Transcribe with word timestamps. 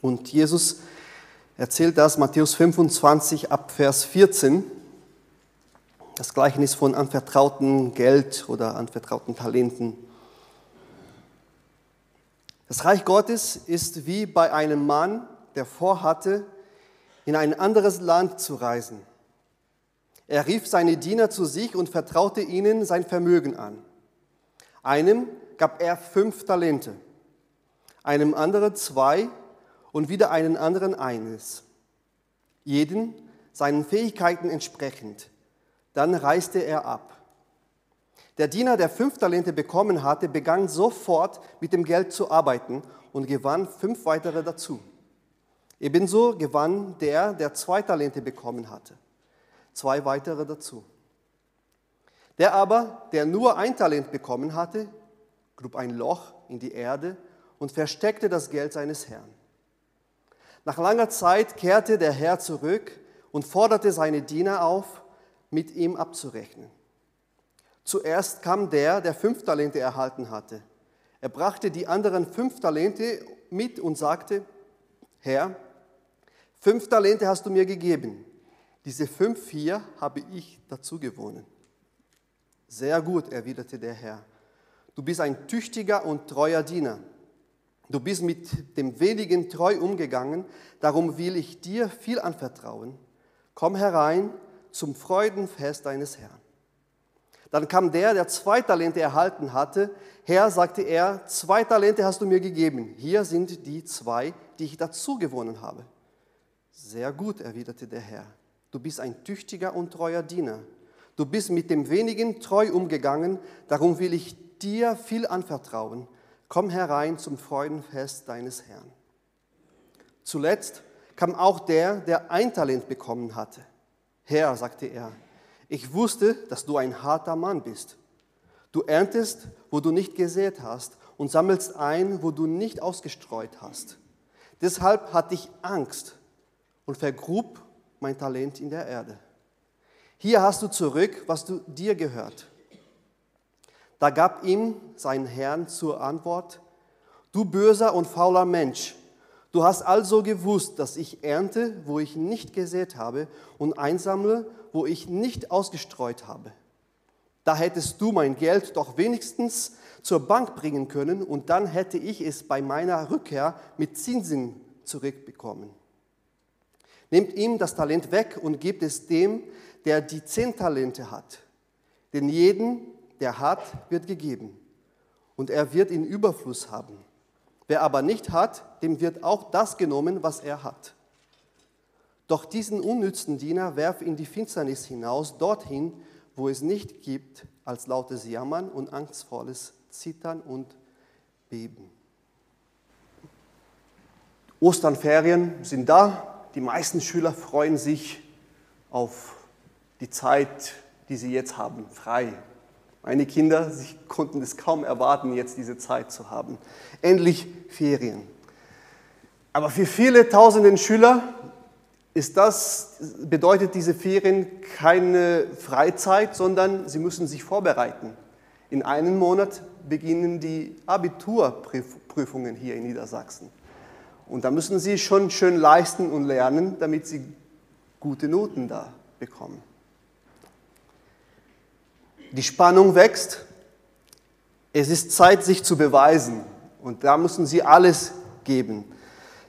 Und 0.00 0.32
Jesus 0.32 0.80
erzählt 1.56 1.98
das, 1.98 2.18
Matthäus 2.18 2.54
25 2.54 3.50
ab 3.50 3.72
Vers 3.72 4.04
14, 4.04 4.64
das 6.14 6.34
Gleichnis 6.34 6.74
von 6.74 6.94
anvertrauten 6.94 7.94
Geld 7.94 8.48
oder 8.48 8.76
anvertrauten 8.76 9.34
Talenten. 9.34 9.96
Das 12.68 12.84
Reich 12.84 13.04
Gottes 13.04 13.56
ist 13.56 14.06
wie 14.06 14.26
bei 14.26 14.52
einem 14.52 14.86
Mann, 14.86 15.26
der 15.54 15.64
vorhatte, 15.64 16.44
in 17.24 17.34
ein 17.34 17.58
anderes 17.58 18.00
Land 18.00 18.40
zu 18.40 18.54
reisen. 18.54 19.00
Er 20.28 20.46
rief 20.46 20.66
seine 20.66 20.96
Diener 20.96 21.30
zu 21.30 21.44
sich 21.44 21.74
und 21.74 21.88
vertraute 21.88 22.40
ihnen 22.40 22.84
sein 22.84 23.04
Vermögen 23.04 23.56
an. 23.56 23.78
Einem 24.82 25.26
gab 25.56 25.82
er 25.82 25.96
fünf 25.96 26.44
Talente, 26.44 26.94
einem 28.04 28.34
anderen 28.34 28.76
zwei 28.76 29.28
und 29.98 30.08
wieder 30.08 30.30
einen 30.30 30.56
anderen 30.56 30.94
eines. 30.94 31.64
Jeden 32.62 33.16
seinen 33.52 33.84
Fähigkeiten 33.84 34.48
entsprechend. 34.48 35.28
Dann 35.92 36.14
reiste 36.14 36.60
er 36.60 36.84
ab. 36.84 37.16
Der 38.38 38.46
Diener, 38.46 38.76
der 38.76 38.90
fünf 38.90 39.18
Talente 39.18 39.52
bekommen 39.52 40.04
hatte, 40.04 40.28
begann 40.28 40.68
sofort 40.68 41.40
mit 41.60 41.72
dem 41.72 41.82
Geld 41.82 42.12
zu 42.12 42.30
arbeiten 42.30 42.82
und 43.12 43.26
gewann 43.26 43.66
fünf 43.66 44.06
weitere 44.06 44.44
dazu. 44.44 44.78
Ebenso 45.80 46.38
gewann 46.38 46.96
der, 47.00 47.34
der 47.34 47.52
zwei 47.54 47.82
Talente 47.82 48.22
bekommen 48.22 48.70
hatte, 48.70 48.94
zwei 49.72 50.04
weitere 50.04 50.46
dazu. 50.46 50.84
Der 52.38 52.54
aber, 52.54 53.08
der 53.10 53.26
nur 53.26 53.56
ein 53.56 53.76
Talent 53.76 54.12
bekommen 54.12 54.54
hatte, 54.54 54.86
grub 55.56 55.74
ein 55.74 55.90
Loch 55.90 56.34
in 56.48 56.60
die 56.60 56.70
Erde 56.70 57.16
und 57.58 57.72
versteckte 57.72 58.28
das 58.28 58.50
Geld 58.50 58.72
seines 58.72 59.08
Herrn. 59.08 59.37
Nach 60.68 60.76
langer 60.76 61.08
Zeit 61.08 61.56
kehrte 61.56 61.96
der 61.96 62.12
Herr 62.12 62.38
zurück 62.40 62.92
und 63.32 63.46
forderte 63.46 63.90
seine 63.90 64.20
Diener 64.20 64.62
auf, 64.62 65.00
mit 65.48 65.74
ihm 65.74 65.96
abzurechnen. 65.96 66.70
Zuerst 67.84 68.42
kam 68.42 68.68
der, 68.68 69.00
der 69.00 69.14
fünf 69.14 69.44
Talente 69.44 69.80
erhalten 69.80 70.28
hatte. 70.28 70.62
Er 71.22 71.30
brachte 71.30 71.70
die 71.70 71.86
anderen 71.86 72.30
fünf 72.30 72.60
Talente 72.60 73.24
mit 73.48 73.80
und 73.80 73.96
sagte, 73.96 74.44
Herr, 75.20 75.56
fünf 76.60 76.86
Talente 76.86 77.26
hast 77.26 77.46
du 77.46 77.50
mir 77.50 77.64
gegeben. 77.64 78.26
Diese 78.84 79.06
fünf 79.06 79.48
hier 79.48 79.82
habe 80.02 80.20
ich 80.34 80.60
dazu 80.68 81.00
gewonnen. 81.00 81.46
Sehr 82.66 83.00
gut, 83.00 83.32
erwiderte 83.32 83.78
der 83.78 83.94
Herr. 83.94 84.22
Du 84.94 85.02
bist 85.02 85.22
ein 85.22 85.48
tüchtiger 85.48 86.04
und 86.04 86.28
treuer 86.28 86.62
Diener. 86.62 86.98
Du 87.90 88.00
bist 88.00 88.22
mit 88.22 88.76
dem 88.76 89.00
wenigen 89.00 89.48
treu 89.48 89.78
umgegangen, 89.80 90.44
darum 90.80 91.16
will 91.16 91.36
ich 91.36 91.60
dir 91.60 91.88
viel 91.88 92.20
anvertrauen. 92.20 92.98
Komm 93.54 93.76
herein 93.76 94.30
zum 94.70 94.94
Freudenfest 94.94 95.86
deines 95.86 96.18
Herrn. 96.18 96.40
Dann 97.50 97.66
kam 97.66 97.90
der, 97.92 98.12
der 98.12 98.28
zwei 98.28 98.60
Talente 98.60 99.00
erhalten 99.00 99.54
hatte. 99.54 99.90
Herr, 100.24 100.50
sagte 100.50 100.82
er, 100.82 101.24
zwei 101.26 101.64
Talente 101.64 102.04
hast 102.04 102.20
du 102.20 102.26
mir 102.26 102.40
gegeben. 102.40 102.94
Hier 102.96 103.24
sind 103.24 103.66
die 103.66 103.84
zwei, 103.84 104.34
die 104.58 104.64
ich 104.64 104.76
dazu 104.76 105.18
gewonnen 105.18 105.62
habe. 105.62 105.84
Sehr 106.70 107.12
gut, 107.12 107.40
erwiderte 107.40 107.88
der 107.88 108.00
Herr. 108.00 108.26
Du 108.70 108.78
bist 108.78 109.00
ein 109.00 109.24
tüchtiger 109.24 109.74
und 109.74 109.92
treuer 109.92 110.22
Diener. 110.22 110.60
Du 111.16 111.24
bist 111.24 111.50
mit 111.50 111.70
dem 111.70 111.88
wenigen 111.88 112.38
treu 112.40 112.70
umgegangen, 112.70 113.38
darum 113.66 113.98
will 113.98 114.12
ich 114.12 114.58
dir 114.58 114.94
viel 114.94 115.26
anvertrauen. 115.26 116.06
Komm 116.48 116.70
herein 116.70 117.18
zum 117.18 117.36
Freudenfest 117.36 118.28
deines 118.28 118.62
Herrn. 118.66 118.90
Zuletzt 120.24 120.82
kam 121.14 121.34
auch 121.34 121.60
der, 121.60 121.96
der 122.00 122.30
ein 122.30 122.54
Talent 122.54 122.88
bekommen 122.88 123.34
hatte. 123.34 123.60
Herr, 124.24 124.56
sagte 124.56 124.86
er, 124.86 125.12
ich 125.68 125.92
wusste, 125.92 126.34
dass 126.48 126.64
du 126.64 126.78
ein 126.78 127.02
harter 127.02 127.36
Mann 127.36 127.62
bist. 127.62 127.96
Du 128.72 128.82
erntest, 128.82 129.48
wo 129.70 129.80
du 129.80 129.90
nicht 129.90 130.14
gesät 130.14 130.60
hast 130.60 130.96
und 131.16 131.30
sammelst 131.30 131.76
ein, 131.76 132.22
wo 132.22 132.30
du 132.30 132.46
nicht 132.46 132.80
ausgestreut 132.80 133.60
hast. 133.60 133.98
Deshalb 134.60 135.12
hatte 135.12 135.34
ich 135.34 135.50
Angst 135.62 136.16
und 136.86 136.96
vergrub 136.96 137.60
mein 138.00 138.16
Talent 138.16 138.60
in 138.60 138.70
der 138.70 138.86
Erde. 138.86 139.18
Hier 140.16 140.42
hast 140.42 140.62
du 140.62 140.68
zurück, 140.68 141.24
was 141.26 141.44
du 141.44 141.60
dir 141.66 141.94
gehört. 141.94 142.46
Da 143.98 144.10
gab 144.10 144.44
ihm 144.44 144.76
sein 144.96 145.26
Herrn 145.26 145.68
zur 145.68 146.00
Antwort, 146.00 146.60
du 147.32 147.44
böser 147.44 147.94
und 147.94 148.06
fauler 148.06 148.44
Mensch, 148.44 148.94
du 149.52 149.64
hast 149.64 149.82
also 149.82 150.22
gewusst, 150.22 150.78
dass 150.78 150.96
ich 150.96 151.24
ernte, 151.24 151.82
wo 151.84 151.98
ich 151.98 152.16
nicht 152.16 152.52
gesät 152.52 152.96
habe 152.96 153.26
und 153.58 153.78
einsammle, 153.78 154.50
wo 154.72 154.86
ich 154.86 155.08
nicht 155.08 155.50
ausgestreut 155.50 156.28
habe. 156.28 156.52
Da 157.44 157.56
hättest 157.56 158.00
du 158.00 158.12
mein 158.12 158.36
Geld 158.36 158.76
doch 158.76 158.98
wenigstens 158.98 159.72
zur 160.02 160.20
Bank 160.20 160.54
bringen 160.54 160.86
können 160.86 161.22
und 161.22 161.50
dann 161.50 161.66
hätte 161.66 161.98
ich 161.98 162.20
es 162.20 162.42
bei 162.42 162.62
meiner 162.62 163.10
Rückkehr 163.10 163.58
mit 163.78 163.96
Zinsen 163.96 164.60
zurückbekommen. 164.84 165.70
Nehmt 167.10 167.34
ihm 167.34 167.58
das 167.58 167.74
Talent 167.74 168.12
weg 168.12 168.38
und 168.40 168.60
gebt 168.60 168.82
es 168.82 169.06
dem, 169.06 169.42
der 169.86 170.02
die 170.02 170.22
zehn 170.24 170.56
Talente 170.56 171.10
hat. 171.10 171.38
Denn 172.12 172.28
jeden, 172.28 172.80
der 173.20 173.38
hat, 173.38 173.60
wird 173.90 174.06
gegeben. 174.06 174.56
Und 175.36 175.50
er 175.50 175.72
wird 175.72 175.90
in 175.90 176.04
Überfluss 176.04 176.70
haben. 176.70 176.96
Wer 177.66 177.82
aber 177.82 178.02
nicht 178.02 178.30
hat, 178.30 178.82
dem 178.82 179.00
wird 179.00 179.22
auch 179.22 179.50
das 179.50 179.76
genommen, 179.76 180.22
was 180.22 180.40
er 180.40 180.62
hat. 180.62 180.94
Doch 182.26 182.44
diesen 182.44 182.80
unnützen 182.80 183.38
Diener 183.38 183.76
werf 183.76 184.02
in 184.02 184.16
die 184.16 184.26
Finsternis 184.26 184.84
hinaus, 184.84 185.38
dorthin, 185.38 185.92
wo 186.36 186.48
es 186.48 186.62
nicht 186.62 187.02
gibt, 187.02 187.46
als 187.64 187.86
lautes 187.86 188.26
Jammern 188.26 188.68
und 188.68 188.92
angstvolles 188.92 189.74
Zittern 189.90 190.40
und 190.40 190.76
Beben. 191.48 191.90
Osternferien 194.60 195.64
sind 195.64 195.88
da. 195.88 196.44
Die 196.54 196.60
meisten 196.60 197.00
Schüler 197.00 197.32
freuen 197.32 197.76
sich 197.76 198.22
auf 198.90 199.36
die 200.00 200.10
Zeit, 200.10 200.74
die 201.08 201.16
sie 201.16 201.32
jetzt 201.32 201.56
haben, 201.56 201.88
frei. 201.90 202.32
Meine 203.02 203.26
Kinder, 203.26 203.70
sie 203.70 203.94
konnten 204.08 204.42
es 204.42 204.56
kaum 204.56 204.84
erwarten, 204.84 205.32
jetzt 205.32 205.56
diese 205.56 205.78
Zeit 205.78 206.12
zu 206.12 206.30
haben. 206.30 206.58
Endlich 207.00 207.46
Ferien. 207.68 208.22
Aber 209.52 209.70
für 209.70 209.86
viele 209.86 210.28
tausenden 210.28 210.76
Schüler 210.76 211.22
ist 212.14 212.36
das, 212.36 212.96
bedeutet 213.22 213.74
diese 213.74 213.94
Ferien 213.94 214.46
keine 214.76 215.46
Freizeit, 215.56 216.34
sondern 216.34 216.88
sie 216.88 216.98
müssen 216.98 217.26
sich 217.26 217.44
vorbereiten. 217.44 218.16
In 218.70 218.82
einem 218.82 219.18
Monat 219.18 219.62
beginnen 219.88 220.40
die 220.40 220.76
Abiturprüfungen 220.86 222.56
hier 222.56 222.74
in 222.74 222.82
Niedersachsen. 222.82 223.50
Und 224.26 224.44
da 224.44 224.50
müssen 224.50 224.78
sie 224.78 224.98
schon 224.98 225.30
schön 225.30 225.56
leisten 225.56 226.10
und 226.10 226.24
lernen, 226.24 226.76
damit 226.78 227.06
sie 227.06 227.24
gute 227.98 228.28
Noten 228.28 228.68
da 228.68 228.92
bekommen. 229.18 229.62
Die 232.32 232.42
Spannung 232.42 232.94
wächst. 232.94 233.44
Es 234.72 234.88
ist 234.88 235.12
Zeit, 235.12 235.44
sich 235.44 235.64
zu 235.64 235.76
beweisen. 235.76 236.44
Und 236.82 237.04
da 237.04 237.16
müssen 237.16 237.46
sie 237.46 237.62
alles 237.62 238.12
geben. 238.44 238.84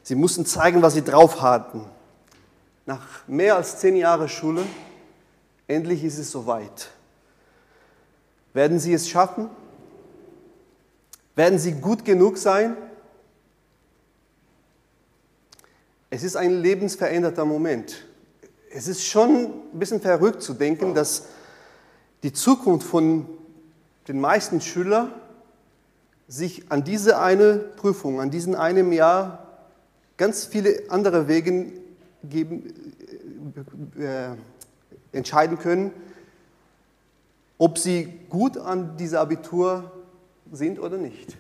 Sie 0.03 0.15
müssen 0.15 0.45
zeigen, 0.45 0.81
was 0.81 0.93
sie 0.93 1.03
drauf 1.03 1.41
hatten 1.41 1.85
nach 2.89 3.27
mehr 3.27 3.55
als 3.55 3.77
zehn 3.77 3.95
Jahren 3.95 4.27
Schule, 4.27 4.65
endlich 5.67 6.03
ist 6.03 6.17
es 6.17 6.31
soweit. 6.31 6.89
Werden 8.51 8.79
Sie 8.79 8.93
es 8.93 9.07
schaffen? 9.07 9.47
Werden 11.35 11.59
Sie 11.59 11.73
gut 11.73 12.03
genug 12.03 12.39
sein? 12.39 12.75
Es 16.09 16.23
ist 16.23 16.35
ein 16.35 16.63
lebensveränderter 16.63 17.45
Moment. 17.45 18.07
Es 18.71 18.87
ist 18.87 19.05
schon 19.05 19.53
ein 19.71 19.77
bisschen 19.77 20.01
verrückt 20.01 20.41
zu 20.41 20.55
denken, 20.55 20.95
dass 20.95 21.25
die 22.23 22.33
Zukunft 22.33 22.87
von 22.87 23.25
den 24.07 24.19
meisten 24.19 24.61
Schülern 24.61 25.11
sich 26.27 26.71
an 26.71 26.83
diese 26.83 27.19
eine 27.19 27.55
Prüfung, 27.57 28.19
an 28.19 28.29
diesen 28.29 28.55
einem 28.55 28.91
Jahr 28.91 29.47
ganz 30.17 30.45
viele 30.45 30.83
andere 30.89 31.27
Wege 31.27 31.71
geben, 32.23 32.73
äh, 33.97 34.03
äh, 34.03 34.35
entscheiden 35.11 35.57
können, 35.57 35.91
ob 37.57 37.77
sie 37.77 38.13
gut 38.29 38.57
an 38.57 38.97
dieser 38.97 39.21
Abitur 39.21 39.91
sind 40.51 40.79
oder 40.79 40.97
nicht. 40.97 41.37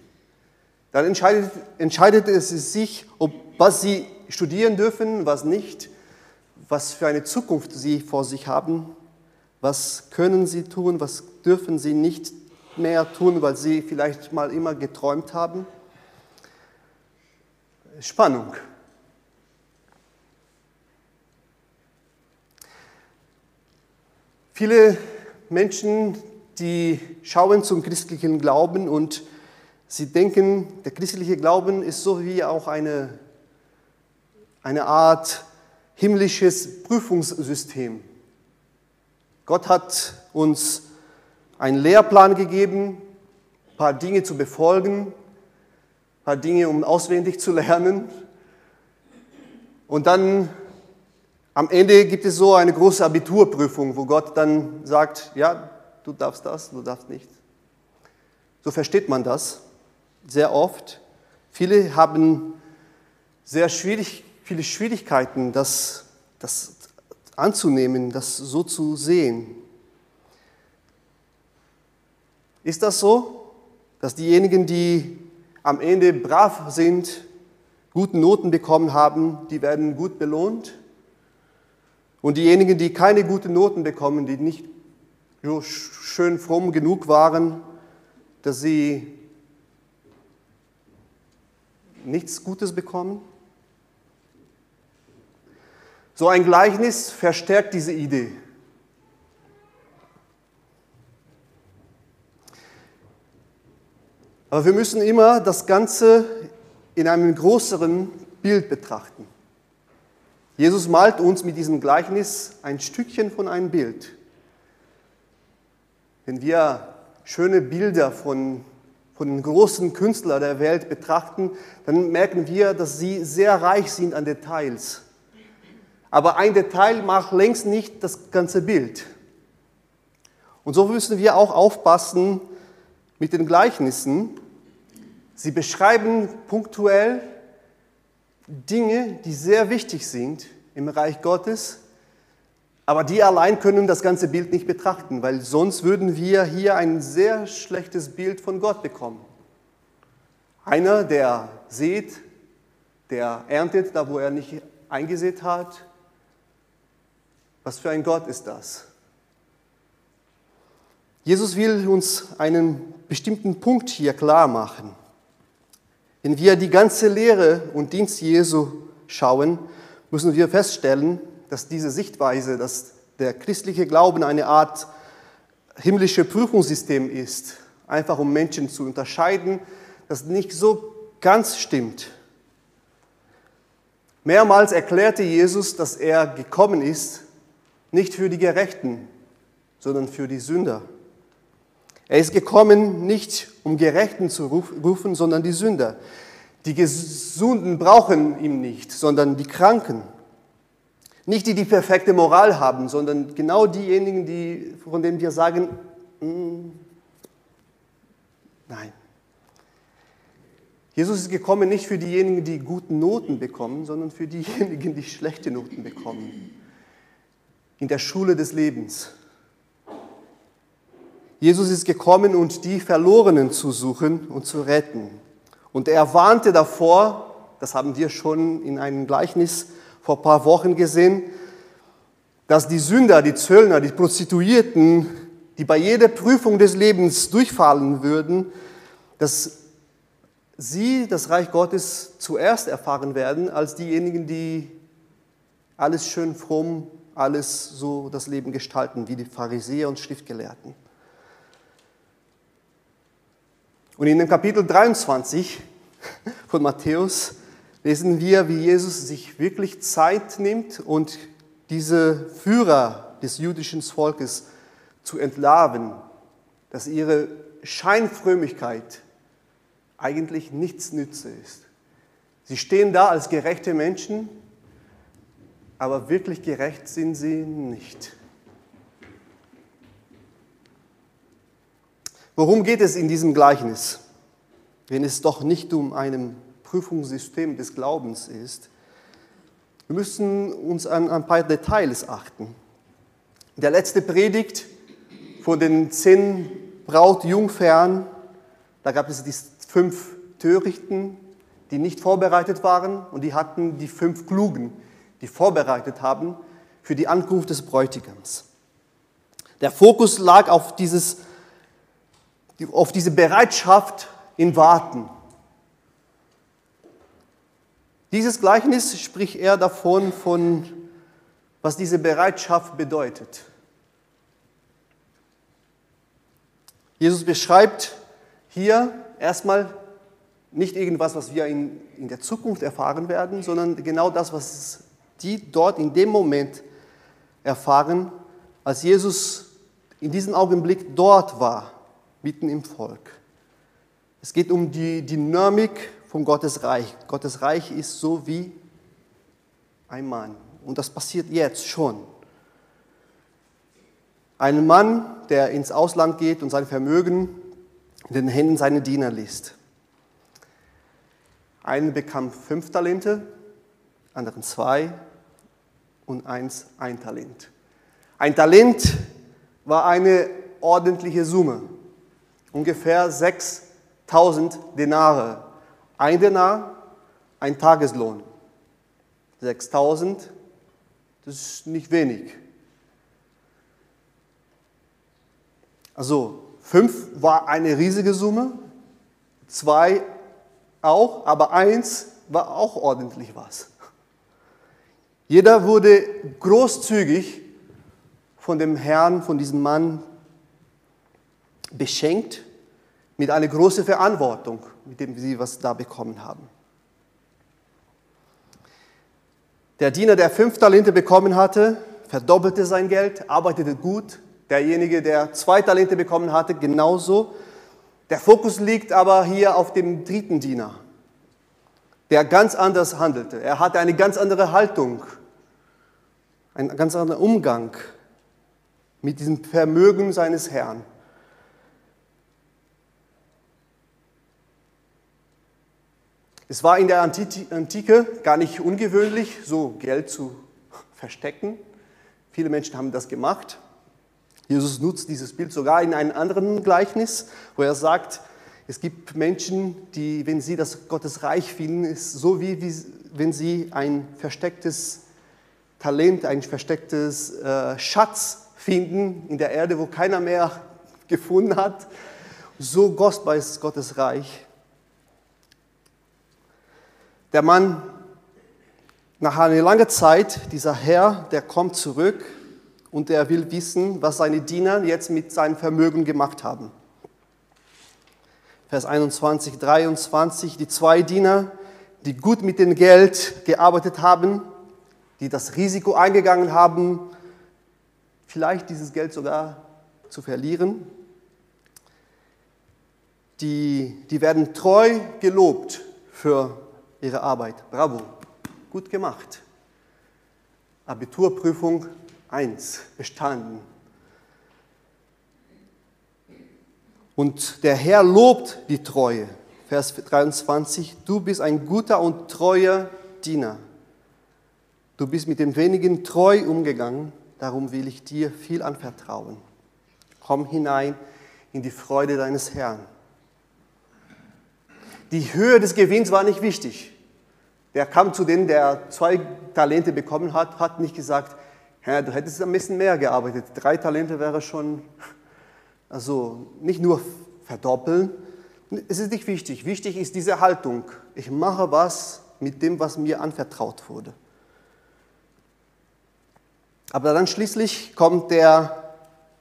Dann 0.91 1.05
entscheidet, 1.05 1.51
entscheidet 1.77 2.27
es 2.27 2.49
sich, 2.73 3.05
ob, 3.19 3.31
was 3.57 3.81
sie 3.81 4.07
studieren 4.27 4.75
dürfen, 4.75 5.25
was 5.25 5.43
nicht, 5.43 5.89
was 6.67 6.93
für 6.93 7.07
eine 7.07 7.23
Zukunft 7.23 7.73
sie 7.73 7.99
vor 7.99 8.23
sich 8.23 8.47
haben, 8.47 8.95
was 9.61 10.09
können 10.09 10.47
sie 10.47 10.63
tun, 10.63 10.99
was 10.99 11.23
dürfen 11.45 11.79
sie 11.79 11.93
nicht 11.93 12.31
mehr 12.77 13.11
tun, 13.11 13.41
weil 13.41 13.57
sie 13.57 13.81
vielleicht 13.81 14.31
mal 14.31 14.51
immer 14.51 14.73
geträumt 14.73 15.33
haben? 15.33 15.65
Spannung. 17.99 18.53
Viele 24.53 24.97
Menschen, 25.49 26.17
die 26.57 26.99
schauen 27.23 27.63
zum 27.63 27.81
christlichen 27.81 28.39
Glauben 28.39 28.87
und 28.87 29.23
sie 29.87 30.07
denken, 30.07 30.81
der 30.83 30.91
christliche 30.93 31.35
Glauben 31.35 31.83
ist 31.83 32.03
so 32.03 32.23
wie 32.23 32.43
auch 32.43 32.67
eine, 32.67 33.19
eine 34.61 34.85
Art 34.85 35.43
himmlisches 35.95 36.83
Prüfungssystem. 36.83 38.01
Gott 39.49 39.67
hat 39.67 40.13
uns 40.31 40.83
einen 41.57 41.77
Lehrplan 41.77 42.35
gegeben, 42.35 43.01
ein 43.71 43.77
paar 43.77 43.93
Dinge 43.93 44.21
zu 44.21 44.37
befolgen, 44.37 45.07
ein 45.07 46.23
paar 46.23 46.37
Dinge, 46.37 46.69
um 46.69 46.83
auswendig 46.83 47.39
zu 47.39 47.51
lernen. 47.51 48.09
Und 49.87 50.05
dann 50.05 50.49
am 51.55 51.67
Ende 51.71 52.05
gibt 52.05 52.25
es 52.25 52.35
so 52.35 52.53
eine 52.53 52.71
große 52.71 53.03
Abiturprüfung, 53.03 53.95
wo 53.95 54.05
Gott 54.05 54.37
dann 54.37 54.85
sagt, 54.85 55.31
ja, 55.33 55.67
du 56.03 56.13
darfst 56.13 56.45
das, 56.45 56.69
du 56.69 56.83
darfst 56.83 57.09
nicht. 57.09 57.27
So 58.63 58.69
versteht 58.69 59.09
man 59.09 59.23
das 59.23 59.61
sehr 60.27 60.53
oft. 60.53 61.01
Viele 61.49 61.95
haben 61.95 62.53
sehr 63.43 63.67
schwierig, 63.69 64.23
viele 64.43 64.61
Schwierigkeiten, 64.61 65.53
das, 65.53 66.05
das 66.37 66.78
anzunehmen, 67.39 68.11
das 68.11 68.37
so 68.37 68.63
zu 68.63 68.95
sehen. 68.95 69.55
Ist 72.63 72.83
das 72.83 72.99
so, 72.99 73.51
dass 73.99 74.15
diejenigen, 74.15 74.65
die 74.65 75.17
am 75.63 75.81
Ende 75.81 76.13
brav 76.13 76.71
sind, 76.71 77.25
gute 77.93 78.17
Noten 78.17 78.51
bekommen 78.51 78.93
haben, 78.93 79.47
die 79.49 79.61
werden 79.61 79.95
gut 79.95 80.19
belohnt? 80.19 80.77
Und 82.21 82.37
diejenigen, 82.37 82.77
die 82.77 82.93
keine 82.93 83.23
guten 83.23 83.53
Noten 83.53 83.83
bekommen, 83.83 84.25
die 84.25 84.37
nicht 84.37 84.65
so 85.41 85.61
schön 85.61 86.37
fromm 86.37 86.71
genug 86.71 87.07
waren, 87.07 87.61
dass 88.41 88.61
sie 88.61 89.13
nichts 92.03 92.43
Gutes 92.43 92.73
bekommen? 92.73 93.21
So 96.19 96.27
ein 96.27 96.43
Gleichnis 96.43 97.09
verstärkt 97.09 97.73
diese 97.73 97.93
Idee. 97.93 98.33
Aber 104.49 104.65
wir 104.65 104.73
müssen 104.73 105.01
immer 105.01 105.39
das 105.39 105.65
Ganze 105.65 106.25
in 106.95 107.07
einem 107.07 107.33
größeren 107.33 108.11
Bild 108.41 108.67
betrachten. 108.67 109.25
Jesus 110.57 110.89
malt 110.89 111.21
uns 111.21 111.45
mit 111.45 111.55
diesem 111.55 111.79
Gleichnis 111.79 112.57
ein 112.63 112.81
Stückchen 112.81 113.31
von 113.31 113.47
einem 113.47 113.69
Bild. 113.69 114.11
Wenn 116.25 116.41
wir 116.41 116.95
schöne 117.23 117.61
Bilder 117.61 118.11
von, 118.11 118.65
von 119.15 119.29
den 119.29 119.41
großen 119.41 119.93
Künstlern 119.93 120.41
der 120.41 120.59
Welt 120.59 120.89
betrachten, 120.89 121.51
dann 121.85 122.11
merken 122.11 122.45
wir, 122.45 122.73
dass 122.73 122.99
sie 122.99 123.23
sehr 123.23 123.61
reich 123.61 123.89
sind 123.93 124.13
an 124.13 124.25
Details. 124.25 125.03
Aber 126.11 126.37
ein 126.37 126.53
Detail 126.53 127.03
macht 127.03 127.31
längst 127.31 127.65
nicht 127.65 128.03
das 128.03 128.31
ganze 128.31 128.61
Bild. 128.61 129.05
Und 130.63 130.73
so 130.73 130.87
müssen 130.87 131.17
wir 131.17 131.35
auch 131.35 131.51
aufpassen 131.53 132.41
mit 133.19 133.33
den 133.33 133.45
Gleichnissen. 133.45 134.39
Sie 135.35 135.51
beschreiben 135.51 136.29
punktuell 136.47 137.21
Dinge, 138.47 139.19
die 139.25 139.33
sehr 139.33 139.69
wichtig 139.69 140.07
sind 140.07 140.47
im 140.73 140.87
Reich 140.87 141.21
Gottes, 141.21 141.79
aber 142.85 143.03
die 143.03 143.21
allein 143.21 143.59
können 143.59 143.85
das 143.85 144.01
ganze 144.01 144.27
Bild 144.27 144.51
nicht 144.51 144.65
betrachten, 144.65 145.21
weil 145.21 145.41
sonst 145.41 145.83
würden 145.83 146.15
wir 146.15 146.43
hier 146.43 146.75
ein 146.75 147.01
sehr 147.01 147.45
schlechtes 147.45 148.09
Bild 148.09 148.41
von 148.41 148.59
Gott 148.59 148.81
bekommen. 148.81 149.23
Einer, 150.65 151.03
der 151.03 151.49
sät, 151.67 152.13
der 153.11 153.43
erntet 153.47 153.95
da, 153.95 154.09
wo 154.09 154.17
er 154.17 154.31
nicht 154.31 154.61
eingesät 154.89 155.43
hat. 155.43 155.85
Was 157.69 157.77
für 157.77 157.91
ein 157.91 158.01
Gott 158.01 158.25
ist 158.25 158.47
das? 158.47 158.85
Jesus 161.23 161.55
will 161.55 161.87
uns 161.87 162.29
einen 162.39 162.95
bestimmten 163.07 163.59
Punkt 163.59 163.91
hier 163.91 164.13
klar 164.13 164.47
machen. 164.47 164.95
Wenn 166.23 166.35
wir 166.39 166.55
die 166.55 166.71
ganze 166.71 167.09
Lehre 167.09 167.69
und 167.75 167.93
Dienst 167.93 168.21
Jesu 168.21 168.69
schauen, 169.05 169.59
müssen 170.09 170.33
wir 170.33 170.49
feststellen, 170.49 171.21
dass 171.51 171.67
diese 171.67 171.91
Sichtweise, 171.91 172.57
dass 172.57 172.93
der 173.19 173.35
christliche 173.35 173.85
Glauben 173.85 174.23
eine 174.23 174.47
Art 174.47 174.87
himmlische 175.75 176.25
Prüfungssystem 176.25 177.07
ist, 177.07 177.57
einfach 177.85 178.17
um 178.17 178.33
Menschen 178.33 178.67
zu 178.67 178.81
unterscheiden, 178.81 179.59
das 180.07 180.23
nicht 180.23 180.53
so 180.53 180.95
ganz 181.21 181.55
stimmt. 181.55 182.09
Mehrmals 184.23 184.71
erklärte 184.71 185.21
Jesus, 185.21 185.75
dass 185.75 185.97
er 185.97 186.25
gekommen 186.25 186.81
ist, 186.81 187.25
nicht 187.91 188.13
für 188.13 188.29
die 188.29 188.37
Gerechten, 188.37 189.07
sondern 189.79 190.07
für 190.07 190.27
die 190.27 190.39
Sünder. 190.39 190.81
Er 192.07 192.19
ist 192.19 192.33
gekommen, 192.33 193.05
nicht 193.05 193.49
um 193.63 193.77
Gerechten 193.77 194.29
zu 194.29 194.47
rufen, 194.47 195.15
sondern 195.15 195.43
die 195.43 195.51
Sünder. 195.51 195.97
Die 196.65 196.73
Gesunden 196.73 197.79
brauchen 197.79 198.43
ihn 198.43 198.61
nicht, 198.61 198.91
sondern 198.91 199.37
die 199.37 199.43
Kranken. 199.43 200.01
Nicht 201.25 201.45
die, 201.45 201.53
die 201.53 201.65
perfekte 201.65 202.11
Moral 202.11 202.59
haben, 202.59 202.89
sondern 202.89 203.35
genau 203.35 203.67
diejenigen, 203.67 204.25
die, 204.25 204.73
von 204.83 205.03
denen 205.03 205.19
wir 205.19 205.29
sagen, 205.29 205.69
mm, 206.19 206.71
nein. 208.67 208.91
Jesus 210.95 211.19
ist 211.19 211.29
gekommen 211.29 211.69
nicht 211.69 211.85
für 211.85 211.99
diejenigen, 211.99 212.43
die 212.43 212.59
gute 212.59 212.93
Noten 212.93 213.39
bekommen, 213.39 213.85
sondern 213.85 214.09
für 214.09 214.27
diejenigen, 214.27 214.95
die 214.95 215.03
schlechte 215.03 215.51
Noten 215.51 215.83
bekommen. 215.83 216.49
In 217.79 217.87
der 217.87 217.99
Schule 217.99 218.35
des 218.35 218.53
Lebens. 218.53 219.09
Jesus 221.39 221.69
ist 221.69 221.85
gekommen, 221.85 222.35
um 222.35 222.49
die 222.49 222.81
Verlorenen 222.81 223.51
zu 223.51 223.71
suchen 223.71 224.27
und 224.27 224.45
zu 224.45 224.61
retten. 224.61 225.09
Und 225.71 225.87
er 225.87 226.13
warnte 226.13 226.51
davor, 226.51 227.35
das 227.59 227.75
haben 227.75 227.95
wir 227.95 228.09
schon 228.09 228.63
in 228.63 228.79
einem 228.79 229.07
Gleichnis 229.07 229.67
vor 230.01 230.17
ein 230.17 230.21
paar 230.21 230.43
Wochen 230.43 230.75
gesehen, 230.75 231.23
dass 232.47 232.67
die 232.67 232.79
Sünder, 232.79 233.21
die 233.21 233.35
Zöllner, 233.35 233.79
die 233.79 233.89
Prostituierten, 233.89 235.05
die 235.57 235.65
bei 235.65 235.77
jeder 235.77 236.07
Prüfung 236.07 236.57
des 236.57 236.75
Lebens 236.75 237.29
durchfallen 237.29 238.03
würden, 238.03 238.47
dass 239.17 239.59
sie 240.57 241.07
das 241.07 241.29
Reich 241.29 241.51
Gottes 241.51 242.17
zuerst 242.17 242.67
erfahren 242.67 243.15
werden, 243.15 243.49
als 243.49 243.75
diejenigen, 243.75 244.27
die 244.27 244.69
alles 245.77 246.07
schön 246.07 246.35
fromm, 246.35 246.87
alles 247.19 247.69
so 247.69 248.09
das 248.09 248.27
Leben 248.27 248.51
gestalten, 248.51 249.07
wie 249.07 249.15
die 249.15 249.25
Pharisäer 249.25 249.89
und 249.89 249.99
Schriftgelehrten. 249.99 250.73
Und 253.97 254.07
in 254.07 254.17
dem 254.17 254.29
Kapitel 254.29 254.65
23 254.65 255.59
von 256.47 256.61
Matthäus 256.61 257.35
lesen 257.83 258.19
wir, 258.21 258.47
wie 258.47 258.59
Jesus 258.59 259.07
sich 259.07 259.39
wirklich 259.39 259.81
Zeit 259.81 260.39
nimmt 260.39 260.79
und 260.79 261.19
diese 261.69 262.29
Führer 262.29 263.17
des 263.21 263.37
jüdischen 263.37 263.81
Volkes 263.81 264.45
zu 265.03 265.19
entlarven, 265.19 265.91
dass 266.69 266.87
ihre 266.87 267.27
Scheinfrömmigkeit 267.63 269.01
eigentlich 269.97 270.51
nichts 270.51 270.93
nütze 270.93 271.29
ist. 271.29 271.63
Sie 272.45 272.57
stehen 272.57 272.93
da 272.93 273.09
als 273.09 273.29
gerechte 273.29 273.73
Menschen, 273.73 274.29
aber 275.79 276.09
wirklich 276.09 276.41
gerecht 276.41 276.89
sind 276.89 277.15
sie 277.15 277.37
nicht. 277.37 278.15
Worum 282.35 282.63
geht 282.63 282.81
es 282.81 282.95
in 282.95 283.07
diesem 283.07 283.33
Gleichnis, 283.33 284.01
wenn 284.87 285.03
es 285.03 285.21
doch 285.21 285.41
nicht 285.41 285.73
um 285.73 285.93
ein 285.93 286.35
Prüfungssystem 286.63 287.57
des 287.57 287.73
Glaubens 287.73 288.27
ist? 288.27 288.69
Wir 289.87 289.95
müssen 289.95 290.53
uns 290.53 290.85
an 290.85 291.09
ein 291.09 291.25
paar 291.25 291.43
Details 291.43 292.07
achten. 292.07 292.53
Der 293.55 293.71
letzte 293.71 294.01
Predigt 294.01 294.65
von 295.43 295.59
den 295.59 295.91
zehn 295.91 296.49
Brautjungfern, 296.85 298.05
da 298.83 298.91
gab 298.91 299.09
es 299.09 299.23
die 299.23 299.33
fünf 299.67 300.15
Törichten, 300.39 301.17
die 301.71 301.77
nicht 301.77 301.99
vorbereitet 301.99 302.63
waren, 302.63 303.05
und 303.11 303.23
die 303.23 303.33
hatten 303.33 303.77
die 303.77 303.87
fünf 303.87 304.27
Klugen, 304.27 304.73
die 305.21 305.27
vorbereitet 305.27 306.01
haben 306.01 306.35
für 306.81 306.95
die 306.95 307.07
Ankunft 307.07 307.49
des 307.49 307.61
Bräutigams. 307.61 308.45
Der 309.61 309.71
Fokus 309.71 310.19
lag 310.19 310.49
auf 310.49 310.75
dieses 310.75 311.17
auf 312.71 312.91
diese 312.91 313.11
Bereitschaft 313.11 314.09
in 314.37 314.55
Warten. 314.55 315.09
Dieses 318.11 318.39
Gleichnis 318.39 318.99
spricht 318.99 319.35
eher 319.35 319.55
davon, 319.55 320.11
von, 320.11 320.65
was 321.61 321.77
diese 321.77 321.99
Bereitschaft 321.99 322.75
bedeutet. 322.75 323.43
Jesus 326.97 327.23
beschreibt 327.23 327.95
hier 328.49 328.93
erstmal 329.19 329.73
nicht 330.51 330.75
irgendwas, 330.75 331.15
was 331.15 331.33
wir 331.33 331.45
in, 331.45 331.79
in 331.97 332.07
der 332.07 332.19
Zukunft 332.19 332.63
erfahren 332.63 333.07
werden, 333.07 333.43
sondern 333.43 333.81
genau 333.83 334.09
das, 334.09 334.33
was 334.33 334.83
die 335.23 335.51
dort 335.51 335.79
in 335.79 335.93
dem 335.93 336.09
Moment 336.09 336.63
erfahren, 337.43 338.11
als 338.63 338.83
Jesus 338.83 339.47
in 339.99 340.11
diesem 340.11 340.33
Augenblick 340.33 340.95
dort 340.95 341.39
war, 341.39 341.71
mitten 342.21 342.49
im 342.49 342.63
Volk. 342.63 343.11
Es 344.21 344.33
geht 344.33 344.51
um 344.51 344.71
die 344.71 345.05
Dynamik 345.05 345.89
von 346.07 346.25
Gottes 346.25 346.63
Reich. 346.63 346.95
Gottes 347.07 347.41
Reich 347.41 347.71
ist 347.71 347.99
so 347.99 348.27
wie 348.27 348.51
ein 349.87 350.07
Mann. 350.07 350.35
Und 350.65 350.77
das 350.77 350.89
passiert 350.89 351.29
jetzt 351.29 351.67
schon. 351.67 352.03
Ein 354.37 354.67
Mann, 354.67 355.27
der 355.29 355.51
ins 355.51 355.71
Ausland 355.71 356.17
geht 356.17 356.43
und 356.43 356.49
sein 356.49 356.65
Vermögen 356.65 357.29
in 358.09 358.15
den 358.15 358.27
Händen 358.27 358.57
seiner 358.57 358.81
Diener 358.81 359.11
liest. 359.11 359.55
Einen 361.63 361.93
bekam 361.93 362.31
fünf 362.31 362.71
Talente, 362.71 363.21
anderen 364.13 364.43
zwei 364.43 364.93
und 366.09 366.25
eins 366.25 366.65
ein 366.79 366.99
Talent. 366.99 367.49
Ein 368.17 368.35
Talent 368.35 368.97
war 369.63 369.85
eine 369.85 370.29
ordentliche 370.59 371.23
Summe, 371.23 371.61
ungefähr 372.51 373.11
6000 373.11 374.57
Denare. 374.75 375.45
Ein 375.97 376.19
Denar, 376.19 376.75
ein 377.39 377.59
Tageslohn. 377.59 378.23
6000, 379.41 380.31
das 381.25 381.35
ist 381.35 381.67
nicht 381.67 381.91
wenig. 381.91 382.33
Also 385.93 386.43
fünf 386.61 387.21
war 387.21 387.47
eine 387.47 387.77
riesige 387.77 388.13
Summe, 388.13 388.53
zwei 389.47 390.01
auch, 390.81 391.27
aber 391.27 391.51
eins 391.51 392.07
war 392.29 392.55
auch 392.55 392.75
ordentlich 392.77 393.35
was. 393.35 393.69
Jeder 395.29 395.63
wurde 395.63 396.01
großzügig 396.39 397.41
von 398.39 398.57
dem 398.57 398.75
Herrn, 398.75 399.21
von 399.21 399.37
diesem 399.37 399.61
Mann 399.61 400.01
beschenkt 401.71 402.43
mit 403.15 403.29
einer 403.29 403.47
großen 403.47 403.85
Verantwortung, 403.85 404.65
mit 404.85 404.99
dem 404.99 405.15
sie 405.19 405.37
was 405.37 405.59
da 405.59 405.73
bekommen 405.73 406.25
haben. 406.25 406.49
Der 409.79 409.91
Diener, 409.91 410.15
der 410.15 410.31
fünf 410.31 410.57
Talente 410.57 410.91
bekommen 410.91 411.35
hatte, 411.35 411.77
verdoppelte 412.07 412.65
sein 412.65 412.89
Geld, 412.89 413.29
arbeitete 413.29 413.75
gut. 413.75 414.17
Derjenige, 414.49 415.03
der 415.03 415.31
zwei 415.33 415.61
Talente 415.61 415.95
bekommen 415.95 416.33
hatte, 416.33 416.55
genauso. 416.55 417.35
Der 418.09 418.19
Fokus 418.19 418.59
liegt 418.59 418.91
aber 418.91 419.25
hier 419.25 419.55
auf 419.55 419.73
dem 419.73 420.05
dritten 420.05 420.39
Diener, 420.39 420.73
der 422.09 422.25
ganz 422.25 422.55
anders 422.55 422.97
handelte. 422.97 423.39
Er 423.39 423.59
hatte 423.59 423.77
eine 423.77 423.93
ganz 423.93 424.17
andere 424.17 424.51
Haltung, 424.51 425.03
einen 426.59 426.75
ganz 426.75 426.93
anderen 426.93 427.21
Umgang 427.21 427.77
mit 429.01 429.21
diesem 429.21 429.45
Vermögen 429.45 430.11
seines 430.11 430.51
Herrn. 430.51 430.83
Es 436.49 436.61
war 436.61 436.77
in 436.77 436.89
der 436.89 437.01
Antike 437.01 438.07
gar 438.23 438.35
nicht 438.35 438.59
ungewöhnlich, 438.59 439.37
so 439.45 439.69
Geld 439.79 440.09
zu 440.09 440.35
verstecken. 440.95 441.57
Viele 442.31 442.49
Menschen 442.49 442.75
haben 442.75 442.91
das 442.91 443.07
gemacht. 443.07 443.57
Jesus 444.49 444.81
nutzt 444.81 445.07
dieses 445.07 445.31
Bild 445.31 445.53
sogar 445.53 445.81
in 445.81 445.93
einem 445.93 446.11
anderen 446.11 446.61
Gleichnis, 446.61 447.27
wo 447.55 447.63
er 447.63 447.75
sagt, 447.75 448.19
es 448.67 448.81
gibt 448.81 449.15
Menschen, 449.15 449.89
die, 449.93 450.27
wenn 450.27 450.41
sie 450.41 450.57
das 450.57 450.89
Gottes 450.89 451.23
Reich 451.23 451.53
finden, 451.53 451.85
ist 451.85 452.11
so 452.11 452.41
wie, 452.41 452.61
wie 452.61 452.75
wenn 453.13 453.31
sie 453.31 453.69
ein 453.71 454.05
verstecktes 454.17 455.03
Talent, 455.79 456.25
ein 456.25 456.41
verstecktes 456.41 457.39
äh, 457.39 457.79
Schatz 457.79 458.49
finden 458.55 459.27
in 459.29 459.37
der 459.37 459.51
Erde, 459.51 459.79
wo 459.79 459.85
keiner 459.85 460.19
mehr 460.19 460.51
gefunden 461.07 461.55
hat. 461.55 461.87
So 462.59 462.91
kostbar 462.91 463.37
ist 463.37 463.61
Gottes 463.61 463.97
Reich. 463.97 464.45
Der 467.31 467.41
Mann, 467.41 467.81
nach 469.19 469.37
einer 469.37 469.61
langen 469.61 469.87
Zeit, 469.87 470.51
dieser 470.51 470.73
Herr, 470.73 471.27
der 471.31 471.41
kommt 471.41 471.77
zurück 471.77 472.25
und 472.91 473.09
er 473.09 473.29
will 473.29 473.49
wissen, 473.51 474.01
was 474.01 474.17
seine 474.17 474.41
Diener 474.41 474.83
jetzt 474.83 475.09
mit 475.09 475.31
seinem 475.31 475.55
Vermögen 475.55 476.03
gemacht 476.03 476.43
haben. 476.43 476.71
Vers 478.67 478.85
21, 478.85 479.57
23, 479.57 480.57
die 480.57 480.67
zwei 480.67 481.01
Diener, 481.01 481.51
die 482.05 482.17
gut 482.17 482.41
mit 482.41 482.59
dem 482.59 482.75
Geld 482.75 483.45
gearbeitet 483.45 484.01
haben, 484.01 484.41
die 485.19 485.29
das 485.29 485.55
Risiko 485.55 485.93
eingegangen 485.93 486.51
haben, 486.53 486.99
vielleicht 488.25 488.69
dieses 488.69 488.93
Geld 488.93 489.13
sogar 489.13 489.63
zu 490.09 490.21
verlieren, 490.21 490.87
die, 493.41 494.05
die 494.09 494.21
werden 494.21 494.53
treu 494.53 494.99
gelobt 495.19 495.81
für 496.11 496.57
ihre 497.01 497.21
Arbeit. 497.21 497.55
Bravo, 497.71 498.01
gut 498.69 498.89
gemacht. 498.89 499.41
Abiturprüfung 500.85 501.85
1 502.29 502.81
bestanden. 502.97 503.61
Und 507.15 507.63
der 507.63 507.75
Herr 507.75 508.03
lobt 508.03 508.59
die 508.69 508.81
Treue. 508.81 509.27
Vers 509.67 509.93
23, 509.93 510.97
du 511.05 511.19
bist 511.19 511.41
ein 511.41 511.65
guter 511.65 512.01
und 512.01 512.29
treuer 512.29 512.89
Diener. 513.23 513.57
Du 514.99 515.07
bist 515.07 515.29
mit 515.29 515.39
den 515.39 515.55
wenigen 515.55 516.03
treu 516.03 516.43
umgegangen, 516.45 517.13
darum 517.37 517.71
will 517.71 517.87
ich 517.87 518.03
dir 518.03 518.31
viel 518.31 518.61
anvertrauen. 518.61 519.37
Komm 520.19 520.45
hinein 520.45 520.93
in 521.53 521.61
die 521.61 521.71
Freude 521.71 522.17
deines 522.17 522.53
Herrn. 522.53 522.79
Die 525.13 525.33
Höhe 525.33 525.61
des 525.61 525.73
Gewinns 525.73 526.11
war 526.11 526.25
nicht 526.25 526.41
wichtig. 526.41 526.91
Der 527.75 527.85
kam 527.85 528.13
zu 528.13 528.25
denen, 528.25 528.47
der 528.47 528.89
zwei 528.89 529.21
Talente 529.53 529.93
bekommen 529.93 530.33
hat, 530.33 530.59
hat 530.59 530.81
nicht 530.81 530.97
gesagt, 530.97 531.37
Herr, 531.79 532.03
du 532.03 532.11
hättest 532.11 532.41
ein 532.41 532.51
bisschen 532.51 532.75
mehr 532.75 532.97
gearbeitet. 532.97 533.45
Drei 533.55 533.77
Talente 533.77 534.19
wäre 534.19 534.41
schon, 534.41 534.81
also 535.87 536.47
nicht 536.59 536.81
nur 536.81 536.99
verdoppeln. 537.45 538.09
Es 538.89 538.99
ist 538.99 539.13
nicht 539.13 539.27
wichtig. 539.27 539.63
Wichtig 539.63 539.95
ist 539.95 540.13
diese 540.15 540.41
Haltung. 540.41 540.83
Ich 541.15 541.31
mache 541.31 541.71
was 541.71 542.21
mit 542.41 542.61
dem, 542.61 542.81
was 542.81 542.97
mir 542.97 543.21
anvertraut 543.21 543.89
wurde. 543.89 544.13
Aber 546.91 547.13
dann 547.13 547.27
schließlich 547.27 547.95
kommt 547.95 548.31
der 548.31 548.93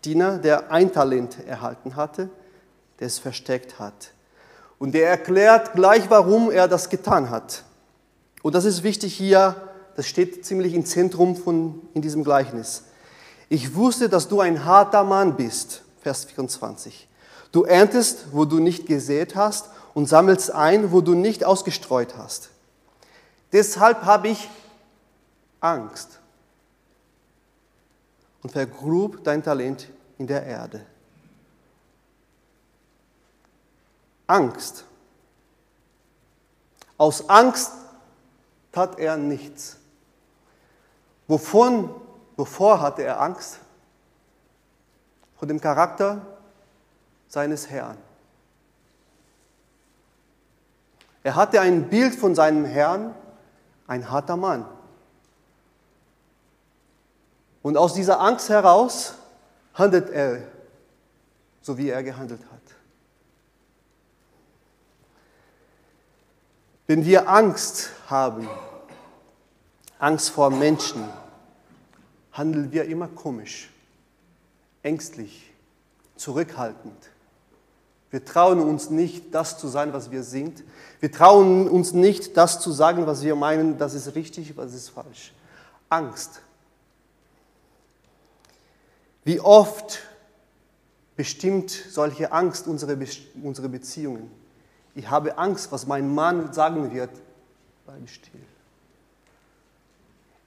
Diener, 0.04 0.38
der 0.38 0.70
ein 0.70 0.92
Talent 0.92 1.38
erhalten 1.46 1.96
hatte, 1.96 2.28
der 3.00 3.06
es 3.06 3.18
versteckt 3.18 3.78
hat. 3.78 4.12
Und 4.78 4.92
der 4.92 5.08
erklärt 5.08 5.72
gleich, 5.72 6.08
warum 6.08 6.50
er 6.50 6.68
das 6.68 6.88
getan 6.88 7.30
hat. 7.30 7.64
Und 8.42 8.54
das 8.54 8.64
ist 8.64 8.82
wichtig 8.82 9.14
hier, 9.16 9.56
das 9.96 10.06
steht 10.06 10.44
ziemlich 10.44 10.74
im 10.74 10.84
Zentrum 10.84 11.34
von, 11.34 11.80
in 11.94 12.02
diesem 12.02 12.22
Gleichnis. 12.22 12.84
Ich 13.48 13.74
wusste, 13.74 14.08
dass 14.08 14.28
du 14.28 14.40
ein 14.40 14.64
harter 14.64 15.02
Mann 15.02 15.36
bist, 15.36 15.82
Vers 16.02 16.26
24. 16.26 17.08
Du 17.50 17.64
erntest, 17.64 18.26
wo 18.32 18.44
du 18.44 18.60
nicht 18.60 18.86
gesät 18.86 19.34
hast 19.34 19.70
und 19.94 20.06
sammelst 20.06 20.52
ein, 20.54 20.92
wo 20.92 21.00
du 21.00 21.14
nicht 21.14 21.44
ausgestreut 21.44 22.16
hast. 22.16 22.50
Deshalb 23.52 24.04
habe 24.04 24.28
ich 24.28 24.48
Angst 25.60 26.17
und 28.48 28.52
vergrub 28.52 29.22
dein 29.24 29.42
Talent 29.42 29.88
in 30.16 30.26
der 30.26 30.42
Erde. 30.46 30.80
Angst. 34.26 34.84
Aus 36.96 37.28
Angst 37.28 37.72
tat 38.72 38.98
er 38.98 39.18
nichts. 39.18 39.76
Wovon, 41.26 41.94
wovor 42.38 42.80
hatte 42.80 43.02
er 43.02 43.20
Angst? 43.20 43.58
Vor 45.36 45.46
dem 45.46 45.60
Charakter 45.60 46.22
seines 47.28 47.68
Herrn. 47.68 47.98
Er 51.22 51.36
hatte 51.36 51.60
ein 51.60 51.90
Bild 51.90 52.14
von 52.14 52.34
seinem 52.34 52.64
Herrn, 52.64 53.14
ein 53.86 54.10
harter 54.10 54.38
Mann. 54.38 54.64
Und 57.62 57.76
aus 57.76 57.94
dieser 57.94 58.20
Angst 58.20 58.48
heraus 58.48 59.14
handelt 59.74 60.10
er, 60.10 60.42
so 61.62 61.76
wie 61.76 61.90
er 61.90 62.02
gehandelt 62.02 62.40
hat. 62.40 62.58
Wenn 66.86 67.04
wir 67.04 67.28
Angst 67.28 67.90
haben, 68.06 68.48
Angst 69.98 70.30
vor 70.30 70.50
Menschen, 70.50 71.04
handeln 72.32 72.72
wir 72.72 72.84
immer 72.84 73.08
komisch, 73.08 73.68
ängstlich, 74.82 75.52
zurückhaltend. 76.16 77.10
Wir 78.10 78.24
trauen 78.24 78.60
uns 78.60 78.88
nicht, 78.88 79.34
das 79.34 79.58
zu 79.58 79.68
sein, 79.68 79.92
was 79.92 80.10
wir 80.10 80.22
sind. 80.22 80.64
Wir 81.00 81.12
trauen 81.12 81.68
uns 81.68 81.92
nicht, 81.92 82.36
das 82.36 82.60
zu 82.60 82.72
sagen, 82.72 83.06
was 83.06 83.22
wir 83.22 83.36
meinen, 83.36 83.76
das 83.76 83.92
ist 83.92 84.14
richtig, 84.14 84.56
was 84.56 84.72
ist 84.72 84.88
falsch. 84.88 85.34
Angst. 85.90 86.40
Wie 89.28 89.40
oft 89.40 89.98
bestimmt 91.14 91.70
solche 91.70 92.32
Angst 92.32 92.66
unsere, 92.66 92.96
Be 92.96 93.06
unsere 93.42 93.68
Beziehungen? 93.68 94.30
Ich 94.94 95.10
habe 95.10 95.36
Angst, 95.36 95.70
was 95.70 95.86
mein 95.86 96.14
Mann 96.14 96.54
sagen 96.54 96.94
wird, 96.94 97.10
bleib 97.84 98.08
still. 98.08 98.40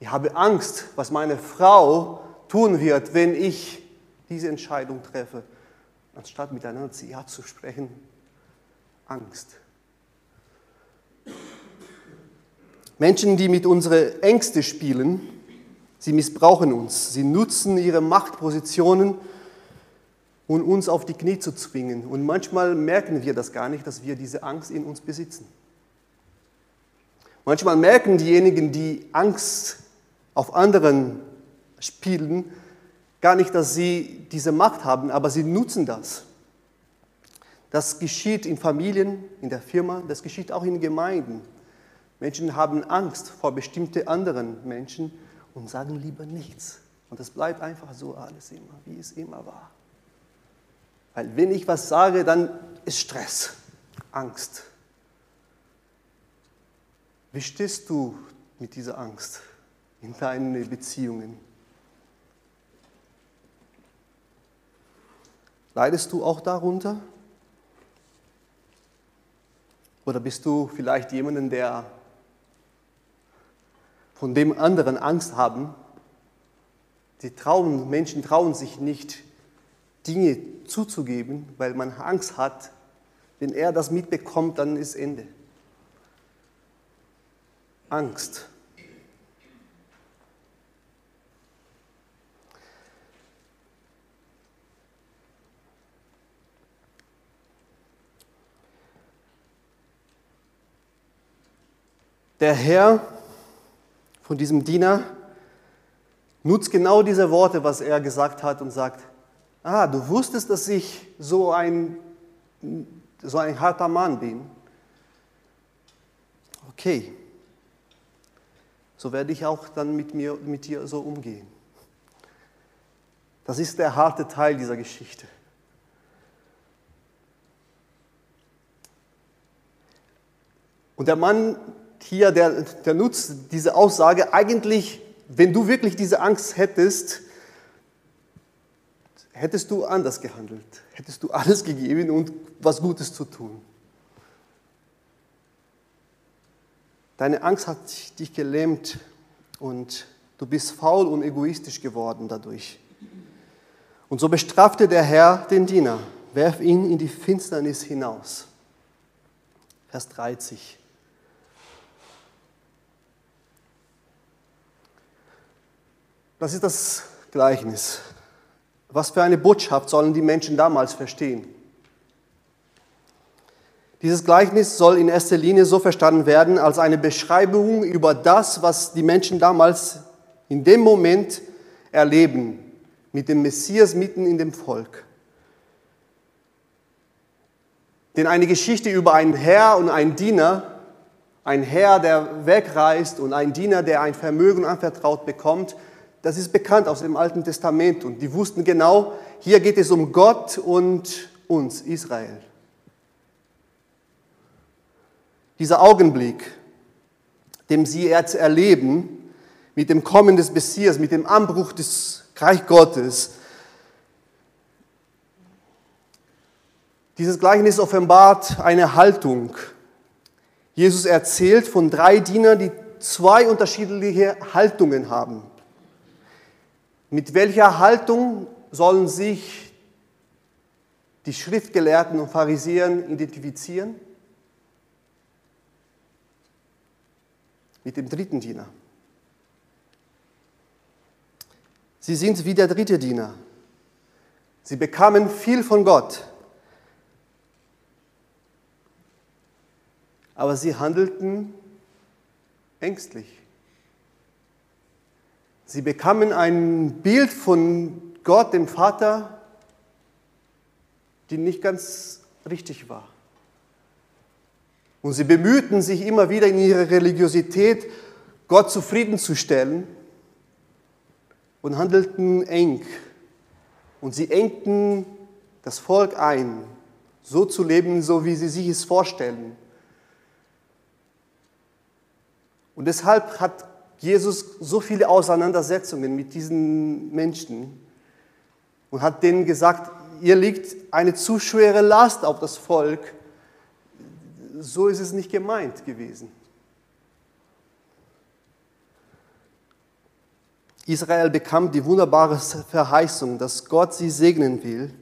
Ich 0.00 0.10
habe 0.10 0.34
Angst, 0.34 0.86
was 0.96 1.12
meine 1.12 1.38
Frau 1.38 2.24
tun 2.48 2.80
wird, 2.80 3.14
wenn 3.14 3.36
ich 3.36 3.84
diese 4.28 4.48
Entscheidung 4.48 5.00
treffe 5.00 5.44
anstatt 6.16 6.50
miteinander 6.50 6.90
zu 6.90 7.06
Ja 7.06 7.24
zu 7.24 7.42
sprechen, 7.42 7.88
Angst. 9.06 9.60
Menschen, 12.98 13.36
die 13.36 13.48
mit 13.48 13.64
unseren 13.64 14.20
Ängsten 14.22 14.64
spielen, 14.64 15.31
sie 16.02 16.12
missbrauchen 16.12 16.72
uns. 16.72 17.12
Sie 17.12 17.22
nutzen 17.22 17.78
ihre 17.78 18.00
Machtpositionen, 18.00 19.14
um 20.48 20.62
uns 20.64 20.88
auf 20.88 21.06
die 21.06 21.14
Knie 21.14 21.38
zu 21.38 21.52
zwingen. 21.52 22.06
Und 22.06 22.26
manchmal 22.26 22.74
merken 22.74 23.22
wir 23.22 23.34
das 23.34 23.52
gar 23.52 23.68
nicht, 23.68 23.86
dass 23.86 24.02
wir 24.02 24.16
diese 24.16 24.42
Angst 24.42 24.72
in 24.72 24.82
uns 24.82 25.00
besitzen. 25.00 25.46
Manchmal 27.44 27.76
merken 27.76 28.18
diejenigen, 28.18 28.72
die 28.72 29.06
Angst 29.12 29.78
auf 30.34 30.56
anderen 30.56 31.20
spielen, 31.78 32.46
gar 33.20 33.36
nicht, 33.36 33.54
dass 33.54 33.74
sie 33.74 34.26
diese 34.32 34.50
Macht 34.50 34.84
haben, 34.84 35.08
aber 35.12 35.30
sie 35.30 35.44
nutzen 35.44 35.86
das. 35.86 36.24
Das 37.70 38.00
geschieht 38.00 38.44
in 38.44 38.58
Familien, 38.58 39.22
in 39.40 39.50
der 39.50 39.62
Firma, 39.62 40.02
das 40.08 40.24
geschieht 40.24 40.50
auch 40.50 40.64
in 40.64 40.80
Gemeinden. 40.80 41.42
Menschen 42.18 42.56
haben 42.56 42.82
Angst 42.82 43.30
vor 43.30 43.52
bestimmten 43.52 44.08
anderen 44.08 44.66
Menschen 44.66 45.12
und 45.54 45.68
sagen 45.68 46.00
lieber 46.00 46.26
nichts. 46.26 46.78
Und 47.10 47.20
es 47.20 47.30
bleibt 47.30 47.60
einfach 47.60 47.92
so 47.92 48.14
alles 48.14 48.52
immer, 48.52 48.74
wie 48.84 48.98
es 48.98 49.12
immer 49.12 49.44
war. 49.44 49.70
Weil 51.14 51.36
wenn 51.36 51.50
ich 51.50 51.68
was 51.68 51.88
sage, 51.88 52.24
dann 52.24 52.50
ist 52.84 52.98
Stress, 52.98 53.54
Angst. 54.10 54.64
Wie 57.32 57.40
stehst 57.40 57.88
du 57.90 58.18
mit 58.58 58.74
dieser 58.76 58.98
Angst 58.98 59.40
in 60.00 60.16
deinen 60.18 60.68
Beziehungen? 60.68 61.38
Leidest 65.74 66.12
du 66.12 66.24
auch 66.24 66.40
darunter? 66.40 67.00
Oder 70.04 70.20
bist 70.20 70.44
du 70.44 70.68
vielleicht 70.68 71.12
jemanden, 71.12 71.48
der 71.48 71.86
von 74.22 74.34
dem 74.36 74.56
anderen 74.56 74.98
Angst 74.98 75.34
haben? 75.34 75.74
Die 77.22 77.34
trauen, 77.34 77.90
Menschen 77.90 78.22
trauen 78.22 78.54
sich 78.54 78.78
nicht, 78.78 79.18
Dinge 80.06 80.38
zuzugeben, 80.64 81.48
weil 81.58 81.74
man 81.74 81.90
Angst 81.90 82.36
hat, 82.36 82.70
wenn 83.40 83.52
er 83.52 83.72
das 83.72 83.90
mitbekommt, 83.90 84.58
dann 84.58 84.76
ist 84.76 84.94
Ende. 84.94 85.26
Angst. 87.88 88.46
Der 102.38 102.54
Herr 102.54 103.00
von 104.22 104.38
diesem 104.38 104.64
Diener 104.64 105.02
nutzt 106.42 106.70
genau 106.70 107.02
diese 107.02 107.30
Worte, 107.30 107.62
was 107.62 107.80
er 107.80 108.00
gesagt 108.00 108.42
hat 108.42 108.62
und 108.62 108.70
sagt, 108.70 109.00
ah, 109.62 109.86
du 109.86 110.08
wusstest, 110.08 110.50
dass 110.50 110.68
ich 110.68 111.06
so 111.18 111.52
ein, 111.52 111.96
so 113.22 113.38
ein 113.38 113.58
harter 113.58 113.88
Mann 113.88 114.18
bin. 114.18 114.48
Okay, 116.70 117.12
so 118.96 119.12
werde 119.12 119.32
ich 119.32 119.44
auch 119.44 119.68
dann 119.68 119.96
mit, 119.96 120.14
mir, 120.14 120.34
mit 120.34 120.66
dir 120.66 120.86
so 120.86 121.00
umgehen. 121.00 121.46
Das 123.44 123.58
ist 123.58 123.78
der 123.78 123.96
harte 123.96 124.28
Teil 124.28 124.56
dieser 124.56 124.76
Geschichte. 124.76 125.26
Und 130.94 131.08
der 131.08 131.16
Mann 131.16 131.56
hier, 132.02 132.30
der, 132.32 132.62
der 132.62 132.94
nutzt 132.94 133.52
diese 133.52 133.74
Aussage 133.74 134.32
eigentlich, 134.32 135.00
wenn 135.28 135.52
du 135.52 135.66
wirklich 135.66 135.96
diese 135.96 136.20
Angst 136.20 136.56
hättest, 136.56 137.22
hättest 139.32 139.70
du 139.70 139.84
anders 139.84 140.20
gehandelt, 140.20 140.82
hättest 140.92 141.22
du 141.22 141.30
alles 141.30 141.64
gegeben 141.64 142.10
und 142.10 142.32
was 142.60 142.80
Gutes 142.80 143.12
zu 143.12 143.24
tun. 143.24 143.60
Deine 147.16 147.42
Angst 147.42 147.66
hat 147.66 147.78
dich 148.18 148.32
gelähmt 148.34 148.98
und 149.58 150.06
du 150.38 150.46
bist 150.46 150.72
faul 150.72 151.06
und 151.06 151.22
egoistisch 151.22 151.80
geworden 151.80 152.28
dadurch. 152.28 152.78
Und 154.08 154.20
so 154.20 154.28
bestrafte 154.28 154.88
der 154.88 155.02
Herr 155.02 155.46
den 155.50 155.64
Diener, 155.64 156.00
werf 156.34 156.60
ihn 156.60 156.90
in 156.90 156.98
die 156.98 157.08
Finsternis 157.08 157.82
hinaus. 157.82 158.46
Vers 159.88 160.08
30. 160.08 160.78
Das 166.42 166.54
ist 166.54 166.64
das 166.64 167.04
Gleichnis. 167.30 168.00
Was 168.88 169.10
für 169.10 169.22
eine 169.22 169.38
Botschaft 169.38 169.88
sollen 169.88 170.12
die 170.12 170.20
Menschen 170.20 170.56
damals 170.56 170.92
verstehen? 170.92 171.46
Dieses 174.02 174.24
Gleichnis 174.24 174.76
soll 174.76 174.98
in 174.98 175.06
erster 175.06 175.36
Linie 175.36 175.64
so 175.64 175.78
verstanden 175.78 176.26
werden 176.26 176.58
als 176.58 176.80
eine 176.80 176.98
Beschreibung 176.98 177.84
über 177.84 178.12
das, 178.12 178.60
was 178.60 178.92
die 178.92 179.04
Menschen 179.04 179.38
damals 179.38 180.00
in 180.48 180.64
dem 180.64 180.80
Moment 180.80 181.42
erleben, 181.92 182.58
mit 183.12 183.28
dem 183.28 183.42
Messias 183.42 183.94
mitten 183.94 184.26
in 184.26 184.36
dem 184.36 184.52
Volk. 184.52 185.04
Denn 188.16 188.26
eine 188.26 188.48
Geschichte 188.48 188.90
über 188.90 189.14
einen 189.14 189.34
Herr 189.34 189.76
und 189.78 189.90
einen 189.90 190.16
Diener, 190.16 190.80
ein 191.44 191.62
Herr, 191.62 192.00
der 192.00 192.46
wegreist 192.46 193.20
und 193.20 193.32
ein 193.32 193.52
Diener, 193.52 193.84
der 193.84 194.00
ein 194.00 194.14
Vermögen 194.14 194.64
anvertraut 194.64 195.24
bekommt, 195.24 195.76
das 196.22 196.38
ist 196.38 196.52
bekannt 196.52 196.86
aus 196.86 197.00
dem 197.00 197.16
Alten 197.16 197.42
Testament 197.42 198.04
und 198.04 198.20
die 198.20 198.32
wussten 198.32 198.62
genau, 198.62 199.14
hier 199.40 199.58
geht 199.58 199.76
es 199.76 199.90
um 199.90 200.12
Gott 200.12 200.56
und 200.56 201.28
uns, 201.48 201.80
Israel. 201.82 202.40
Dieser 205.58 205.82
Augenblick, 205.82 206.44
den 207.68 207.84
sie 207.86 208.08
jetzt 208.08 208.36
erleben, 208.36 209.32
mit 209.74 209.90
dem 209.90 210.04
Kommen 210.04 210.36
des 210.36 210.52
Messias, 210.52 210.98
mit 210.98 211.10
dem 211.10 211.26
Anbruch 211.26 211.72
des 211.72 212.24
Reich 212.36 212.66
Gottes, 212.66 213.32
dieses 217.18 217.38
Gleichnis 217.38 217.78
offenbart 217.78 218.60
eine 218.60 218.94
Haltung. 218.94 219.54
Jesus 220.74 221.04
erzählt 221.04 221.66
von 221.66 221.90
drei 221.90 222.20
Dienern, 222.20 222.58
die 222.58 222.70
zwei 222.98 223.48
unterschiedliche 223.48 224.36
Haltungen 224.54 225.10
haben. 225.10 225.42
Mit 227.12 227.34
welcher 227.34 227.78
Haltung 227.78 228.46
sollen 228.70 229.06
sich 229.06 229.70
die 231.26 231.34
Schriftgelehrten 231.34 232.18
und 232.18 232.30
Pharisäer 232.30 232.88
identifizieren? 233.06 233.96
Mit 237.84 237.98
dem 237.98 238.08
dritten 238.08 238.40
Diener. 238.40 238.66
Sie 242.00 242.16
sind 242.16 242.46
wie 242.46 242.54
der 242.54 242.66
dritte 242.66 242.98
Diener. 242.98 243.34
Sie 244.62 244.76
bekamen 244.76 245.28
viel 245.28 245.62
von 245.62 245.84
Gott, 245.84 246.26
aber 250.34 250.56
sie 250.56 250.74
handelten 250.74 251.52
ängstlich. 252.80 253.41
Sie 255.72 255.80
bekamen 255.80 256.34
ein 256.34 257.00
Bild 257.00 257.30
von 257.30 258.12
Gott, 258.24 258.52
dem 258.52 258.68
Vater, 258.68 259.40
die 261.30 261.38
nicht 261.38 261.62
ganz 261.62 262.20
richtig 262.44 262.90
war. 262.90 263.08
Und 265.00 265.14
sie 265.14 265.24
bemühten 265.24 265.80
sich 265.80 266.04
immer 266.04 266.28
wieder 266.28 266.46
in 266.46 266.58
ihrer 266.58 266.90
Religiosität, 266.90 267.90
Gott 268.48 268.70
zufriedenzustellen 268.70 269.86
und 271.62 271.78
handelten 271.78 272.46
eng. 272.46 272.84
Und 274.02 274.14
sie 274.14 274.30
engten 274.30 275.06
das 275.62 275.78
Volk 275.78 276.18
ein 276.18 276.64
so 277.22 277.46
zu 277.46 277.64
leben, 277.64 278.02
so 278.02 278.26
wie 278.26 278.36
sie 278.36 278.50
sich 278.50 278.68
es 278.68 278.84
vorstellen. 278.84 279.56
Und 282.74 282.84
deshalb 282.84 283.40
hat 283.40 283.71
Jesus 284.02 284.44
so 284.58 284.80
viele 284.80 285.08
Auseinandersetzungen 285.08 286.16
mit 286.16 286.34
diesen 286.34 287.12
Menschen 287.14 287.80
und 288.90 289.00
hat 289.00 289.22
denen 289.22 289.46
gesagt, 289.46 289.92
ihr 290.20 290.34
liegt 290.34 290.74
eine 290.92 291.14
zu 291.14 291.38
schwere 291.38 291.82
Last 291.82 292.24
auf 292.24 292.40
das 292.40 292.56
Volk. 292.56 293.14
So 294.58 294.88
ist 294.88 294.98
es 294.98 295.12
nicht 295.12 295.30
gemeint 295.30 295.86
gewesen. 295.86 296.32
Israel 300.84 301.30
bekam 301.30 301.70
die 301.70 301.84
wunderbare 301.84 302.38
Verheißung, 302.38 303.38
dass 303.38 303.66
Gott 303.66 303.94
sie 303.94 304.10
segnen 304.10 304.64
will, 304.64 304.92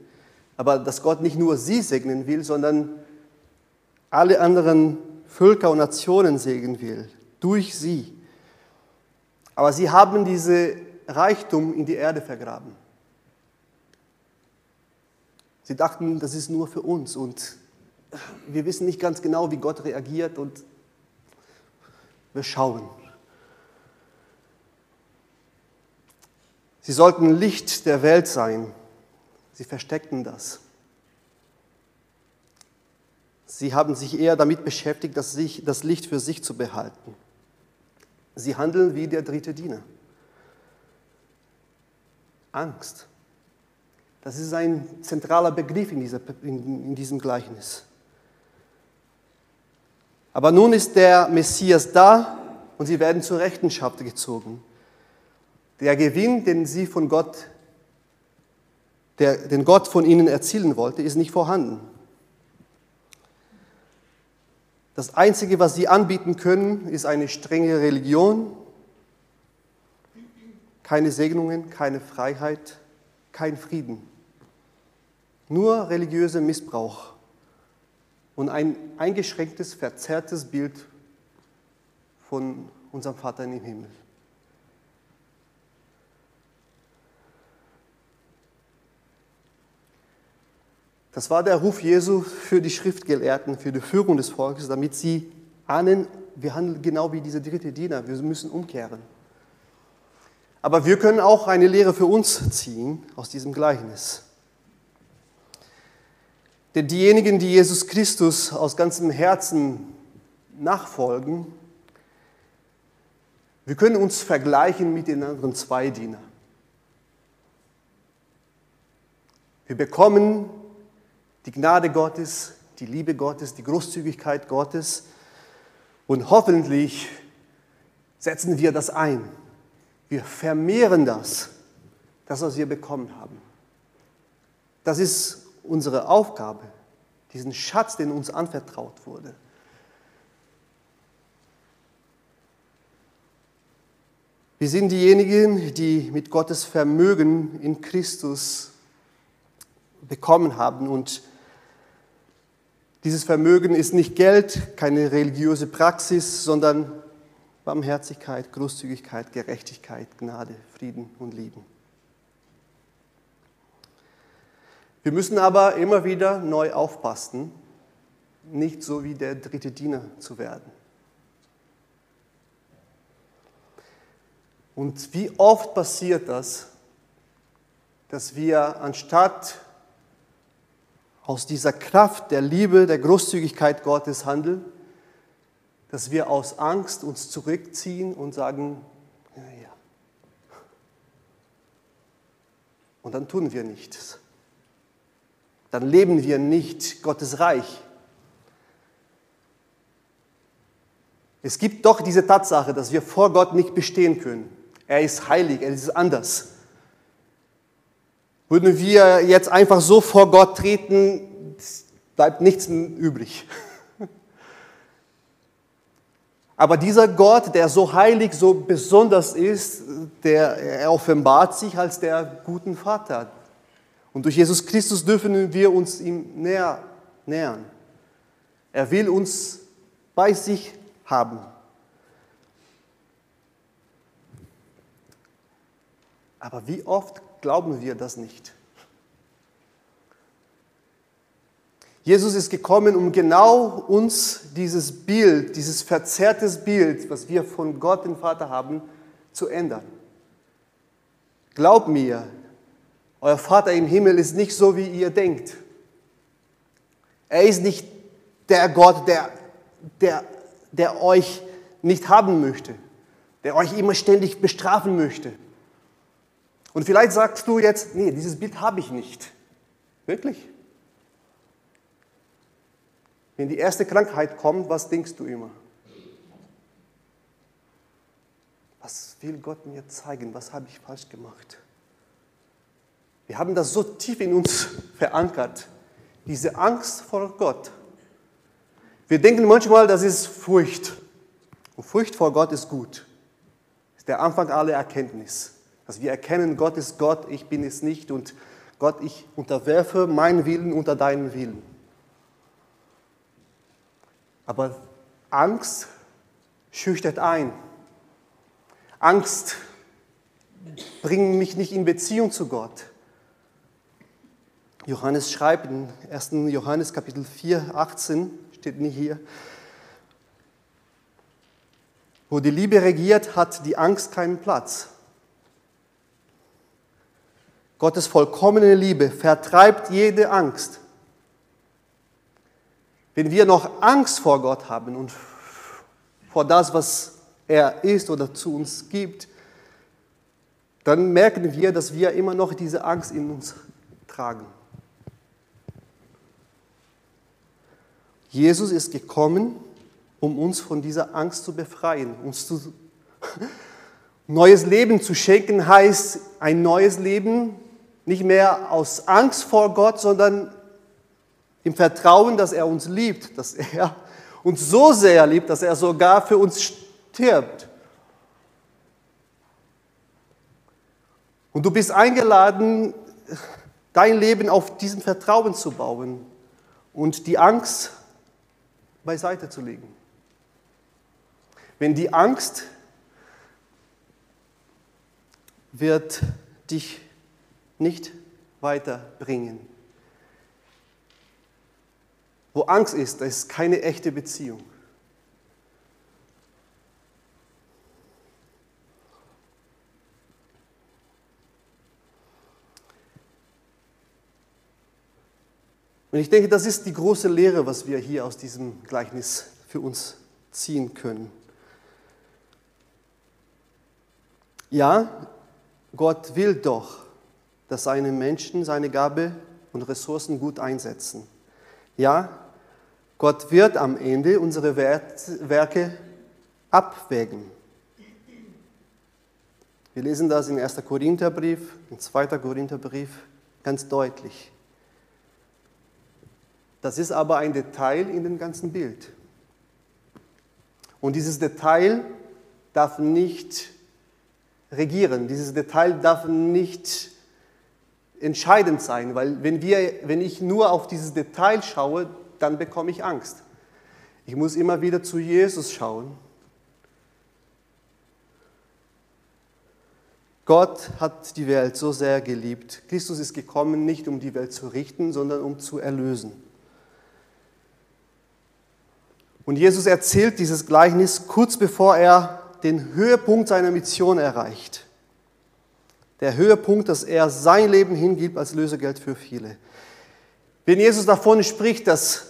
aber 0.57 0.77
dass 0.77 1.01
Gott 1.01 1.21
nicht 1.21 1.39
nur 1.39 1.57
sie 1.57 1.81
segnen 1.81 2.27
will, 2.27 2.43
sondern 2.43 2.99
alle 4.11 4.39
anderen 4.39 4.99
Völker 5.25 5.71
und 5.71 5.79
Nationen 5.79 6.37
segnen 6.37 6.79
will, 6.79 7.09
durch 7.39 7.75
sie. 7.75 8.20
Aber 9.55 9.73
sie 9.73 9.89
haben 9.89 10.25
diese 10.25 10.77
Reichtum 11.07 11.73
in 11.73 11.85
die 11.85 11.95
Erde 11.95 12.21
vergraben. 12.21 12.75
Sie 15.63 15.75
dachten, 15.75 16.19
das 16.19 16.33
ist 16.33 16.49
nur 16.49 16.67
für 16.67 16.81
uns 16.81 17.15
und 17.15 17.57
wir 18.47 18.65
wissen 18.65 18.85
nicht 18.85 18.99
ganz 18.99 19.21
genau, 19.21 19.51
wie 19.51 19.57
Gott 19.57 19.83
reagiert 19.83 20.37
und 20.37 20.63
wir 22.33 22.43
schauen. 22.43 22.89
Sie 26.81 26.93
sollten 26.93 27.29
Licht 27.29 27.85
der 27.85 28.01
Welt 28.01 28.27
sein. 28.27 28.73
Sie 29.53 29.63
versteckten 29.63 30.23
das. 30.23 30.59
Sie 33.45 33.73
haben 33.73 33.95
sich 33.95 34.19
eher 34.19 34.35
damit 34.35 34.65
beschäftigt, 34.65 35.15
das 35.15 35.83
Licht 35.83 36.05
für 36.07 36.19
sich 36.19 36.43
zu 36.43 36.55
behalten. 36.55 37.15
Sie 38.35 38.55
handeln 38.55 38.95
wie 38.95 39.07
der 39.07 39.21
dritte 39.21 39.53
Diener. 39.53 39.81
Angst. 42.51 43.07
Das 44.21 44.37
ist 44.37 44.53
ein 44.53 44.87
zentraler 45.01 45.51
Begriff 45.51 45.91
in, 45.91 45.99
dieser, 45.99 46.19
in, 46.43 46.85
in 46.85 46.95
diesem 46.95 47.19
Gleichnis. 47.19 47.83
Aber 50.33 50.51
nun 50.51 50.73
ist 50.73 50.95
der 50.95 51.27
Messias 51.27 51.91
da 51.91 52.37
und 52.77 52.85
sie 52.85 52.99
werden 52.99 53.21
zur 53.21 53.39
Rechenschaft 53.39 53.99
gezogen. 53.99 54.63
Der 55.79 55.95
Gewinn, 55.95 56.45
den 56.45 56.65
sie 56.65 56.85
von 56.85 57.09
Gott, 57.09 57.47
der, 59.19 59.47
den 59.47 59.65
Gott 59.65 59.87
von 59.87 60.05
ihnen 60.05 60.27
erzielen 60.27 60.77
wollte, 60.77 61.01
ist 61.01 61.15
nicht 61.15 61.31
vorhanden. 61.31 61.79
Das 64.95 65.15
Einzige, 65.15 65.59
was 65.59 65.75
sie 65.75 65.87
anbieten 65.87 66.35
können, 66.35 66.87
ist 66.87 67.05
eine 67.05 67.27
strenge 67.27 67.79
Religion, 67.79 68.55
keine 70.83 71.11
Segnungen, 71.11 71.69
keine 71.69 72.01
Freiheit, 72.01 72.79
kein 73.31 73.55
Frieden. 73.55 74.05
Nur 75.47 75.89
religiöser 75.89 76.41
Missbrauch 76.41 77.13
und 78.35 78.49
ein 78.49 78.75
eingeschränktes, 78.97 79.73
verzerrtes 79.73 80.45
Bild 80.45 80.85
von 82.29 82.67
unserem 82.91 83.15
Vater 83.15 83.45
im 83.45 83.53
Himmel. 83.53 83.89
Das 91.13 91.29
war 91.29 91.43
der 91.43 91.57
Ruf 91.57 91.81
Jesu 91.81 92.21
für 92.21 92.61
die 92.61 92.69
Schriftgelehrten, 92.69 93.57
für 93.57 93.71
die 93.71 93.81
Führung 93.81 94.17
des 94.17 94.29
Volkes, 94.29 94.67
damit 94.67 94.95
sie 94.95 95.31
ahnen, 95.67 96.07
wir 96.35 96.55
handeln 96.55 96.81
genau 96.81 97.11
wie 97.11 97.19
diese 97.19 97.41
dritte 97.41 97.71
Diener, 97.73 98.07
wir 98.07 98.15
müssen 98.21 98.49
umkehren. 98.49 98.99
Aber 100.61 100.85
wir 100.85 100.97
können 100.97 101.19
auch 101.19 101.47
eine 101.47 101.67
Lehre 101.67 101.93
für 101.93 102.05
uns 102.05 102.49
ziehen 102.51 103.03
aus 103.15 103.29
diesem 103.29 103.51
Gleichnis. 103.51 104.23
Denn 106.75 106.87
diejenigen, 106.87 107.39
die 107.39 107.51
Jesus 107.51 107.87
Christus 107.87 108.53
aus 108.53 108.77
ganzem 108.77 109.09
Herzen 109.09 109.93
nachfolgen, 110.57 111.47
wir 113.65 113.75
können 113.75 113.97
uns 113.97 114.21
vergleichen 114.21 114.93
mit 114.93 115.07
den 115.07 115.23
anderen 115.23 115.53
zwei 115.53 115.89
Dienern. 115.89 116.23
Wir 119.67 119.75
bekommen 119.75 120.49
die 121.45 121.51
Gnade 121.51 121.89
Gottes, 121.89 122.53
die 122.79 122.85
Liebe 122.85 123.15
Gottes, 123.15 123.53
die 123.53 123.63
Großzügigkeit 123.63 124.47
Gottes. 124.47 125.05
Und 126.07 126.29
hoffentlich 126.29 127.09
setzen 128.19 128.57
wir 128.57 128.71
das 128.71 128.89
ein. 128.89 129.29
Wir 130.09 130.23
vermehren 130.23 131.05
das, 131.05 131.49
das, 132.25 132.41
was 132.41 132.57
wir 132.57 132.65
bekommen 132.65 133.15
haben. 133.19 133.41
Das 134.83 134.99
ist 134.99 135.47
unsere 135.63 136.07
Aufgabe, 136.07 136.63
diesen 137.33 137.53
Schatz, 137.53 137.97
den 137.97 138.11
uns 138.11 138.29
anvertraut 138.29 139.05
wurde. 139.05 139.33
Wir 144.59 144.69
sind 144.69 144.89
diejenigen, 144.89 145.73
die 145.73 146.11
mit 146.11 146.29
Gottes 146.29 146.65
Vermögen 146.65 147.59
in 147.61 147.81
Christus 147.81 148.71
bekommen 150.07 150.57
haben 150.57 150.87
und 150.87 151.23
dieses 153.03 153.23
Vermögen 153.23 153.73
ist 153.73 153.93
nicht 153.93 154.15
Geld, 154.15 154.77
keine 154.77 155.11
religiöse 155.11 155.67
Praxis, 155.67 156.43
sondern 156.43 156.91
Barmherzigkeit, 157.65 158.51
Großzügigkeit, 158.51 159.33
Gerechtigkeit, 159.33 160.07
Gnade, 160.17 160.55
Frieden 160.77 161.09
und 161.19 161.33
Lieben. 161.33 161.65
Wir 165.03 165.11
müssen 165.11 165.39
aber 165.39 165.75
immer 165.75 166.03
wieder 166.03 166.39
neu 166.39 166.73
aufpassen, 166.73 167.51
nicht 168.51 168.83
so 168.83 169.03
wie 169.03 169.15
der 169.15 169.35
dritte 169.35 169.71
Diener 169.71 170.03
zu 170.19 170.37
werden. 170.37 170.71
Und 174.75 175.13
wie 175.13 175.31
oft 175.37 175.73
passiert 175.73 176.29
das, 176.29 176.67
dass 178.09 178.35
wir 178.35 178.81
anstatt 178.81 179.55
aus 181.31 181.45
dieser 181.45 181.71
Kraft 181.71 182.31
der 182.31 182.41
Liebe, 182.41 182.85
der 182.87 182.99
Großzügigkeit 182.99 183.83
Gottes 183.83 184.25
handeln, 184.25 184.65
dass 185.89 186.11
wir 186.11 186.29
aus 186.29 186.59
Angst 186.59 187.05
uns 187.05 187.29
zurückziehen 187.29 188.13
und 188.13 188.33
sagen, 188.33 188.81
ja, 189.37 189.43
ja. 189.43 189.69
Und 193.01 193.13
dann 193.15 193.29
tun 193.29 193.53
wir 193.53 193.63
nichts. 193.63 194.19
Dann 195.69 195.87
leben 195.87 196.21
wir 196.21 196.37
nicht 196.37 197.01
Gottes 197.01 197.39
Reich. 197.39 197.81
Es 201.41 201.57
gibt 201.59 201.85
doch 201.85 202.01
diese 202.01 202.27
Tatsache, 202.27 202.73
dass 202.73 202.91
wir 202.91 203.01
vor 203.01 203.31
Gott 203.31 203.53
nicht 203.53 203.73
bestehen 203.73 204.19
können. 204.19 204.49
Er 204.85 204.99
ist 204.99 205.29
heilig, 205.29 205.61
er 205.61 205.69
ist 205.69 205.91
anders. 205.91 206.55
Würden 208.51 208.77
wir 208.77 209.23
jetzt 209.23 209.49
einfach 209.49 209.79
so 209.79 210.01
vor 210.01 210.29
Gott 210.29 210.57
treten, 210.57 211.55
bleibt 212.17 212.41
nichts 212.41 212.67
übrig. 212.67 213.47
Aber 216.57 216.75
dieser 216.75 217.07
Gott, 217.07 217.55
der 217.55 217.69
so 217.69 217.93
heilig, 217.93 218.33
so 218.33 218.53
besonders 218.53 219.35
ist, 219.35 219.83
der 220.21 220.57
er 220.57 220.91
offenbart 220.91 221.57
sich 221.57 221.77
als 221.77 222.01
der 222.01 222.41
guten 222.43 222.75
Vater. 222.75 223.31
Und 224.11 224.25
durch 224.25 224.35
Jesus 224.35 224.65
Christus 224.65 225.05
dürfen 225.05 225.53
wir 225.53 225.71
uns 225.71 226.01
ihm 226.01 226.33
näher 226.35 226.83
nähern. 227.25 227.63
Er 228.73 228.91
will 228.91 229.07
uns 229.07 229.59
bei 230.13 230.33
sich 230.33 230.73
haben. 231.05 231.39
Aber 236.37 236.67
wie 236.67 236.85
oft 236.85 237.21
glauben 237.41 237.81
wir 237.81 237.95
das 237.95 238.17
nicht. 238.17 238.53
Jesus 242.03 242.33
ist 242.33 242.49
gekommen, 242.49 242.95
um 242.95 243.11
genau 243.11 243.83
uns 243.87 244.53
dieses 244.55 244.91
Bild, 244.91 245.55
dieses 245.55 245.83
verzerrtes 245.83 246.63
Bild, 246.63 247.09
was 247.09 247.29
wir 247.29 247.43
von 247.43 247.79
Gott, 247.79 248.05
dem 248.05 248.17
Vater 248.17 248.49
haben, 248.49 248.81
zu 249.31 249.47
ändern. 249.47 249.83
Glaubt 251.53 251.87
mir, 251.87 252.27
euer 253.19 253.37
Vater 253.37 253.71
im 253.73 253.85
Himmel 253.85 254.17
ist 254.17 254.35
nicht 254.35 254.55
so, 254.55 254.75
wie 254.75 254.87
ihr 254.87 255.11
denkt. 255.11 255.55
Er 257.29 257.43
ist 257.43 257.61
nicht 257.61 257.85
der 258.49 258.67
Gott, 258.69 259.07
der, 259.07 259.29
der, 260.01 260.23
der 260.71 261.01
euch 261.01 261.41
nicht 261.83 262.09
haben 262.09 262.41
möchte, 262.41 262.73
der 263.43 263.55
euch 263.55 263.77
immer 263.77 263.93
ständig 263.93 264.41
bestrafen 264.41 264.97
möchte. 264.97 265.33
Und 266.73 266.85
vielleicht 266.85 267.11
sagst 267.11 267.47
du 267.47 267.59
jetzt, 267.59 267.95
nee, 267.95 268.11
dieses 268.11 268.39
Bild 268.39 268.59
habe 268.61 268.79
ich 268.79 268.91
nicht. 268.91 269.31
Wirklich? 270.05 270.47
Wenn 273.37 273.49
die 273.49 273.57
erste 273.57 273.85
Krankheit 273.85 274.37
kommt, 274.37 274.69
was 274.69 274.87
denkst 274.87 275.15
du 275.15 275.25
immer? 275.25 275.49
Was 278.81 279.15
will 279.21 279.37
Gott 279.37 279.65
mir 279.65 279.87
zeigen? 279.87 280.33
Was 280.33 280.53
habe 280.53 280.67
ich 280.69 280.79
falsch 280.79 281.07
gemacht? 281.09 281.57
Wir 283.27 283.37
haben 283.37 283.55
das 283.55 283.71
so 283.73 283.83
tief 283.83 284.19
in 284.19 284.33
uns 284.33 284.67
verankert, 284.97 285.67
diese 286.25 286.55
Angst 286.55 287.01
vor 287.01 287.37
Gott. 287.37 287.71
Wir 289.07 289.19
denken 289.19 289.45
manchmal, 289.45 289.87
das 289.87 290.03
ist 290.03 290.27
Furcht. 290.27 290.93
Und 291.75 291.83
Furcht 291.83 292.15
vor 292.15 292.33
Gott 292.33 292.51
ist 292.51 292.69
gut. 292.69 293.05
Ist 293.97 294.07
der 294.07 294.19
Anfang 294.19 294.49
aller 294.49 294.73
Erkenntnis. 294.73 295.53
Dass 295.91 295.99
wir 295.99 296.09
erkennen, 296.09 296.55
Gott 296.55 296.77
ist 296.77 296.97
Gott, 296.99 297.29
ich 297.29 297.47
bin 297.47 297.65
es 297.65 297.81
nicht 297.81 298.11
und 298.11 298.33
Gott, 298.79 299.03
ich 299.03 299.25
unterwerfe 299.35 300.07
meinen 300.07 300.45
Willen 300.45 300.71
unter 300.71 300.95
deinen 300.95 301.33
Willen. 301.33 301.61
Aber 304.45 304.77
Angst 305.29 305.89
schüchtert 306.71 307.19
ein. 307.19 307.51
Angst 308.99 309.57
bringt 311.01 311.35
mich 311.35 311.57
nicht 311.57 311.73
in 311.73 311.83
Beziehung 311.83 312.31
zu 312.31 312.47
Gott. 312.47 312.85
Johannes 314.85 315.29
schreibt 315.29 315.65
in 315.65 315.89
1. 316.09 316.29
Johannes 316.53 316.93
Kapitel 316.93 317.25
4, 317.25 317.75
18, 317.75 318.31
steht 318.53 318.79
nicht 318.79 318.95
hier, 318.95 319.19
wo 322.29 322.39
die 322.39 322.49
Liebe 322.49 322.81
regiert, 322.81 323.35
hat 323.35 323.65
die 323.65 323.75
Angst 323.75 324.13
keinen 324.13 324.37
Platz. 324.37 324.87
Gottes 327.81 328.05
vollkommene 328.05 328.75
Liebe 328.75 329.09
vertreibt 329.09 329.89
jede 329.89 330.29
Angst. 330.29 330.79
Wenn 333.15 333.31
wir 333.31 333.45
noch 333.45 333.81
Angst 333.81 334.19
vor 334.19 334.39
Gott 334.39 334.69
haben 334.69 334.95
und 334.95 335.11
vor 336.31 336.45
das, 336.45 336.75
was 336.75 337.13
er 337.47 337.83
ist 337.83 338.11
oder 338.11 338.35
zu 338.35 338.53
uns 338.53 338.87
gibt, 338.87 339.27
dann 340.83 341.11
merken 341.11 341.53
wir, 341.53 341.71
dass 341.71 341.95
wir 341.95 342.11
immer 342.11 342.35
noch 342.35 342.53
diese 342.53 342.83
Angst 342.83 343.13
in 343.13 343.31
uns 343.31 343.55
tragen. 344.07 344.45
Jesus 348.29 348.71
ist 348.71 348.91
gekommen, 348.91 349.55
um 350.19 350.37
uns 350.37 350.59
von 350.59 350.83
dieser 350.83 351.15
Angst 351.15 351.45
zu 351.45 351.55
befreien, 351.55 352.13
uns 352.23 352.45
zu 352.45 352.61
neues 354.27 354.67
Leben 354.67 355.01
zu 355.01 355.15
schenken 355.15 355.65
heißt 355.65 356.19
ein 356.39 356.61
neues 356.61 356.99
Leben 356.99 357.55
nicht 358.11 358.23
mehr 358.25 358.69
aus 358.69 359.07
Angst 359.07 359.45
vor 359.45 359.73
Gott, 359.73 359.99
sondern 360.01 360.53
im 361.63 361.73
Vertrauen, 361.73 362.35
dass 362.35 362.51
er 362.51 362.67
uns 362.67 362.89
liebt, 362.89 363.37
dass 363.37 363.53
er 363.53 363.95
uns 364.43 364.69
so 364.69 364.91
sehr 364.91 365.25
liebt, 365.25 365.49
dass 365.49 365.61
er 365.61 365.77
sogar 365.77 366.21
für 366.21 366.37
uns 366.37 366.61
stirbt. 366.61 367.69
Und 371.53 371.65
du 371.65 371.71
bist 371.71 371.91
eingeladen, 371.91 372.93
dein 373.93 374.19
Leben 374.19 374.49
auf 374.49 374.77
diesem 374.77 375.01
Vertrauen 375.01 375.53
zu 375.53 375.71
bauen 375.71 376.25
und 376.93 377.27
die 377.27 377.37
Angst 377.37 377.91
beiseite 379.05 379.49
zu 379.49 379.61
legen. 379.61 379.87
Wenn 381.79 381.95
die 381.95 382.13
Angst 382.13 382.63
wird 385.71 386.21
dich 386.69 386.99
nicht 387.81 388.11
weiterbringen. 388.61 389.59
Wo 392.53 392.61
Angst 392.63 392.93
ist, 392.93 393.21
da 393.21 393.25
ist 393.25 393.49
keine 393.49 393.81
echte 393.81 394.11
Beziehung. 394.11 394.63
Und 406.11 406.19
ich 406.19 406.29
denke, 406.29 406.49
das 406.49 406.65
ist 406.65 406.85
die 406.85 406.93
große 406.93 407.29
Lehre, 407.29 407.65
was 407.65 407.87
wir 407.87 407.97
hier 407.97 408.25
aus 408.25 408.35
diesem 408.35 408.83
Gleichnis 408.83 409.45
für 409.69 409.79
uns 409.79 410.17
ziehen 410.51 410.93
können. 410.93 411.31
Ja, 414.69 415.27
Gott 415.95 416.35
will 416.35 416.55
doch, 416.55 417.05
dass 417.71 417.85
seine 417.85 418.11
Menschen 418.11 418.65
seine 418.65 418.89
Gabe 418.89 419.31
und 419.71 419.83
Ressourcen 419.83 420.41
gut 420.41 420.59
einsetzen. 420.59 421.25
Ja, 421.95 422.27
Gott 423.17 423.49
wird 423.49 423.77
am 423.77 423.95
Ende 423.95 424.41
unsere 424.41 424.75
Werke 424.75 425.97
abwägen. 426.69 427.45
Wir 429.93 430.03
lesen 430.03 430.27
das 430.27 430.49
in 430.49 430.59
1. 430.59 430.83
Korintherbrief, 430.85 431.73
im 431.89 431.97
2. 431.97 432.27
Korintherbrief 432.39 433.07
ganz 433.63 433.87
deutlich. 433.87 434.51
Das 436.81 436.97
ist 436.97 437.13
aber 437.13 437.37
ein 437.37 437.53
Detail 437.53 438.09
in 438.09 438.25
dem 438.25 438.37
ganzen 438.37 438.73
Bild. 438.73 439.13
Und 440.99 441.15
dieses 441.15 441.39
Detail 441.39 442.03
darf 442.73 442.99
nicht 442.99 443.69
regieren, 444.73 445.29
dieses 445.29 445.53
Detail 445.53 445.93
darf 445.93 446.25
nicht 446.25 447.11
entscheidend 448.21 448.81
sein, 448.81 449.15
weil 449.15 449.43
wenn, 449.43 449.61
wir, 449.61 449.93
wenn 450.03 450.21
ich 450.21 450.41
nur 450.41 450.71
auf 450.71 450.87
dieses 450.87 451.13
Detail 451.13 451.61
schaue, 451.61 452.07
dann 452.39 452.57
bekomme 452.57 452.91
ich 452.91 453.03
Angst. 453.03 453.43
Ich 454.25 454.35
muss 454.35 454.55
immer 454.55 454.81
wieder 454.81 455.03
zu 455.03 455.19
Jesus 455.19 455.71
schauen. 455.71 456.11
Gott 460.45 460.89
hat 460.99 461.37
die 461.37 461.47
Welt 461.47 461.77
so 461.77 461.91
sehr 461.91 462.19
geliebt. 462.21 462.83
Christus 462.89 463.19
ist 463.19 463.33
gekommen, 463.33 463.85
nicht 463.85 464.07
um 464.07 464.19
die 464.19 464.33
Welt 464.33 464.53
zu 464.53 464.67
richten, 464.67 465.13
sondern 465.13 465.41
um 465.41 465.59
zu 465.59 465.79
erlösen. 465.79 466.31
Und 469.45 469.57
Jesus 469.57 469.85
erzählt 469.85 470.39
dieses 470.39 470.65
Gleichnis 470.65 471.27
kurz 471.27 471.57
bevor 471.57 471.97
er 471.97 472.41
den 472.63 472.93
Höhepunkt 472.93 473.47
seiner 473.47 473.71
Mission 473.71 474.17
erreicht 474.17 474.85
der 476.21 476.37
Höhepunkt, 476.37 476.87
dass 476.87 477.03
er 477.03 477.29
sein 477.29 477.71
Leben 477.71 477.95
hingibt 477.95 478.37
als 478.37 478.53
Lösegeld 478.53 478.99
für 478.99 479.15
viele. 479.15 479.57
Wenn 480.65 480.79
Jesus 480.79 481.07
davon 481.07 481.43
spricht, 481.43 481.87
dass 481.87 482.27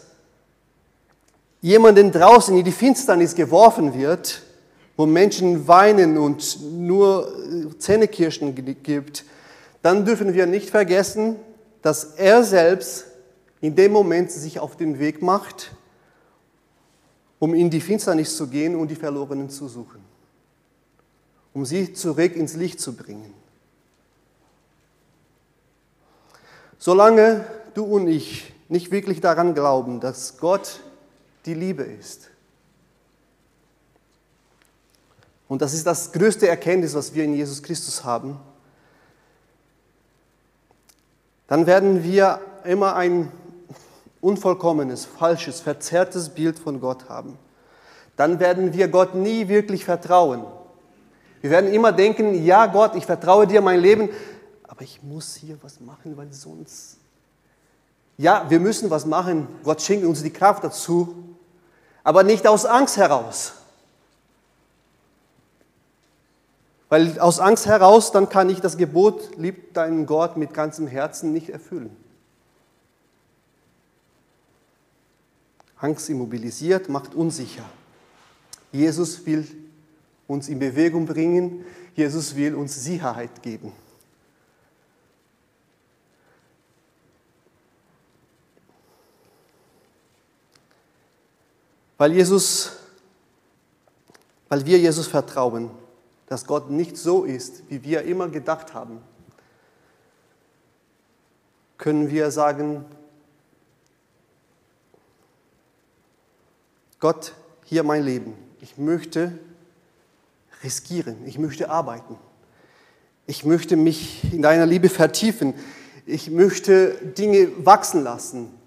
jemanden 1.60 2.12
draußen 2.12 2.58
in 2.58 2.64
die 2.64 2.72
Finsternis 2.72 3.36
geworfen 3.36 3.94
wird, 3.94 4.42
wo 4.96 5.06
Menschen 5.06 5.68
weinen 5.68 6.18
und 6.18 6.60
nur 6.72 7.32
Zähnekirschen 7.78 8.56
gibt, 8.82 9.26
dann 9.82 10.06
dürfen 10.06 10.34
wir 10.34 10.46
nicht 10.46 10.70
vergessen, 10.70 11.36
dass 11.82 12.16
er 12.16 12.44
selbst 12.44 13.08
in 13.60 13.76
dem 13.76 13.92
Moment 13.92 14.32
sich 14.32 14.60
auf 14.60 14.78
den 14.78 15.00
Weg 15.00 15.22
macht, 15.22 15.72
um 17.40 17.54
in 17.54 17.70
die 17.70 17.82
Finsternis 17.82 18.38
zu 18.38 18.48
gehen 18.48 18.76
und 18.76 18.90
die 18.90 18.96
Verlorenen 18.96 19.50
zu 19.50 19.68
suchen, 19.68 20.02
um 21.54 21.66
sie 21.66 21.94
zurück 21.94 22.36
ins 22.36 22.56
Licht 22.56 22.80
zu 22.80 22.94
bringen. 22.94 23.41
Solange 26.84 27.46
du 27.76 27.84
und 27.84 28.08
ich 28.08 28.56
nicht 28.68 28.90
wirklich 28.90 29.22
daran 29.22 29.54
glauben, 29.54 30.00
dass 30.00 30.40
Gott 30.40 30.80
die 31.46 31.54
Liebe 31.54 31.84
ist, 31.84 32.32
und 35.48 35.62
das 35.62 35.76
ist 35.76 35.86
das 35.86 36.12
größte 36.12 36.48
Erkenntnis, 36.48 36.96
was 36.96 37.14
wir 37.14 37.24
in 37.24 37.36
Jesus 37.36 37.62
Christus 37.62 38.04
haben, 38.04 38.40
dann 41.46 41.68
werden 41.68 42.04
wir 42.04 42.40
immer 42.64 42.96
ein 42.96 43.32
unvollkommenes, 44.20 45.06
falsches, 45.06 45.62
verzerrtes 45.62 46.30
Bild 46.30 46.58
von 46.58 46.82
Gott 46.82 47.10
haben. 47.10 47.38
Dann 48.16 48.40
werden 48.40 48.74
wir 48.74 48.88
Gott 48.88 49.14
nie 49.14 49.50
wirklich 49.50 49.86
vertrauen. 49.86 50.46
Wir 51.42 51.52
werden 51.52 51.72
immer 51.72 51.92
denken, 51.92 52.44
ja 52.44 52.66
Gott, 52.66 52.96
ich 52.96 53.06
vertraue 53.06 53.46
dir 53.46 53.62
mein 53.62 53.82
Leben, 53.82 54.10
aber 54.72 54.84
ich 54.84 55.04
muss 55.04 55.36
hier 55.36 55.58
was 55.64 55.82
machen, 55.82 56.16
weil 56.16 56.32
sonst... 56.32 56.96
Ja, 58.18 58.50
wir 58.50 58.62
müssen 58.62 58.90
was 58.90 59.06
machen. 59.06 59.50
Gott 59.66 59.82
schenkt 59.82 60.06
uns 60.06 60.24
die 60.24 60.32
Kraft 60.32 60.64
dazu, 60.64 61.14
aber 62.06 62.24
nicht 62.24 62.48
aus 62.48 62.66
Angst 62.66 62.96
heraus. 62.96 63.52
Weil 66.88 67.20
aus 67.20 67.42
Angst 67.42 67.66
heraus, 67.66 68.14
dann 68.14 68.30
kann 68.30 68.50
ich 68.50 68.62
das 68.62 68.78
Gebot, 68.78 69.36
lieb 69.38 69.74
deinen 69.74 70.06
Gott 70.06 70.38
mit 70.38 70.54
ganzem 70.54 70.88
Herzen 70.88 71.34
nicht 71.34 71.50
erfüllen. 71.50 71.94
Angst 75.80 76.10
immobilisiert, 76.10 76.88
macht 76.88 77.14
unsicher. 77.14 77.66
Jesus 78.72 79.26
will 79.26 79.46
uns 80.28 80.48
in 80.48 80.60
Bewegung 80.60 81.06
bringen. 81.06 81.66
Jesus 81.94 82.38
will 82.38 82.56
uns 82.56 82.82
Sicherheit 82.82 83.44
geben. 83.44 83.74
Weil 92.02 92.14
Jesus, 92.14 92.72
weil 94.50 94.66
wir 94.66 94.80
Jesus 94.80 95.06
vertrauen, 95.06 95.70
dass 96.26 96.48
Gott 96.48 96.72
nicht 96.72 96.98
so 96.98 97.26
ist, 97.26 97.62
wie 97.70 97.84
wir 97.84 98.02
immer 98.02 98.28
gedacht 98.28 98.74
haben, 98.74 99.04
können 101.78 102.10
wir 102.10 102.32
sagen, 102.32 102.86
Gott, 107.00 107.34
hier 107.66 107.84
mein 107.84 108.02
Leben. 108.02 108.34
Ich 108.62 108.80
möchte 108.80 109.38
riskieren, 110.64 111.18
ich 111.28 111.38
möchte 111.38 111.70
arbeiten. 111.70 112.18
Ich 113.28 113.46
möchte 113.46 113.76
mich 113.76 114.24
in 114.34 114.42
deiner 114.42 114.66
Liebe 114.66 114.90
vertiefen. 114.90 115.54
Ich 116.08 116.32
möchte 116.32 116.96
Dinge 116.96 117.64
wachsen 117.64 118.04
lassen. 118.04 118.60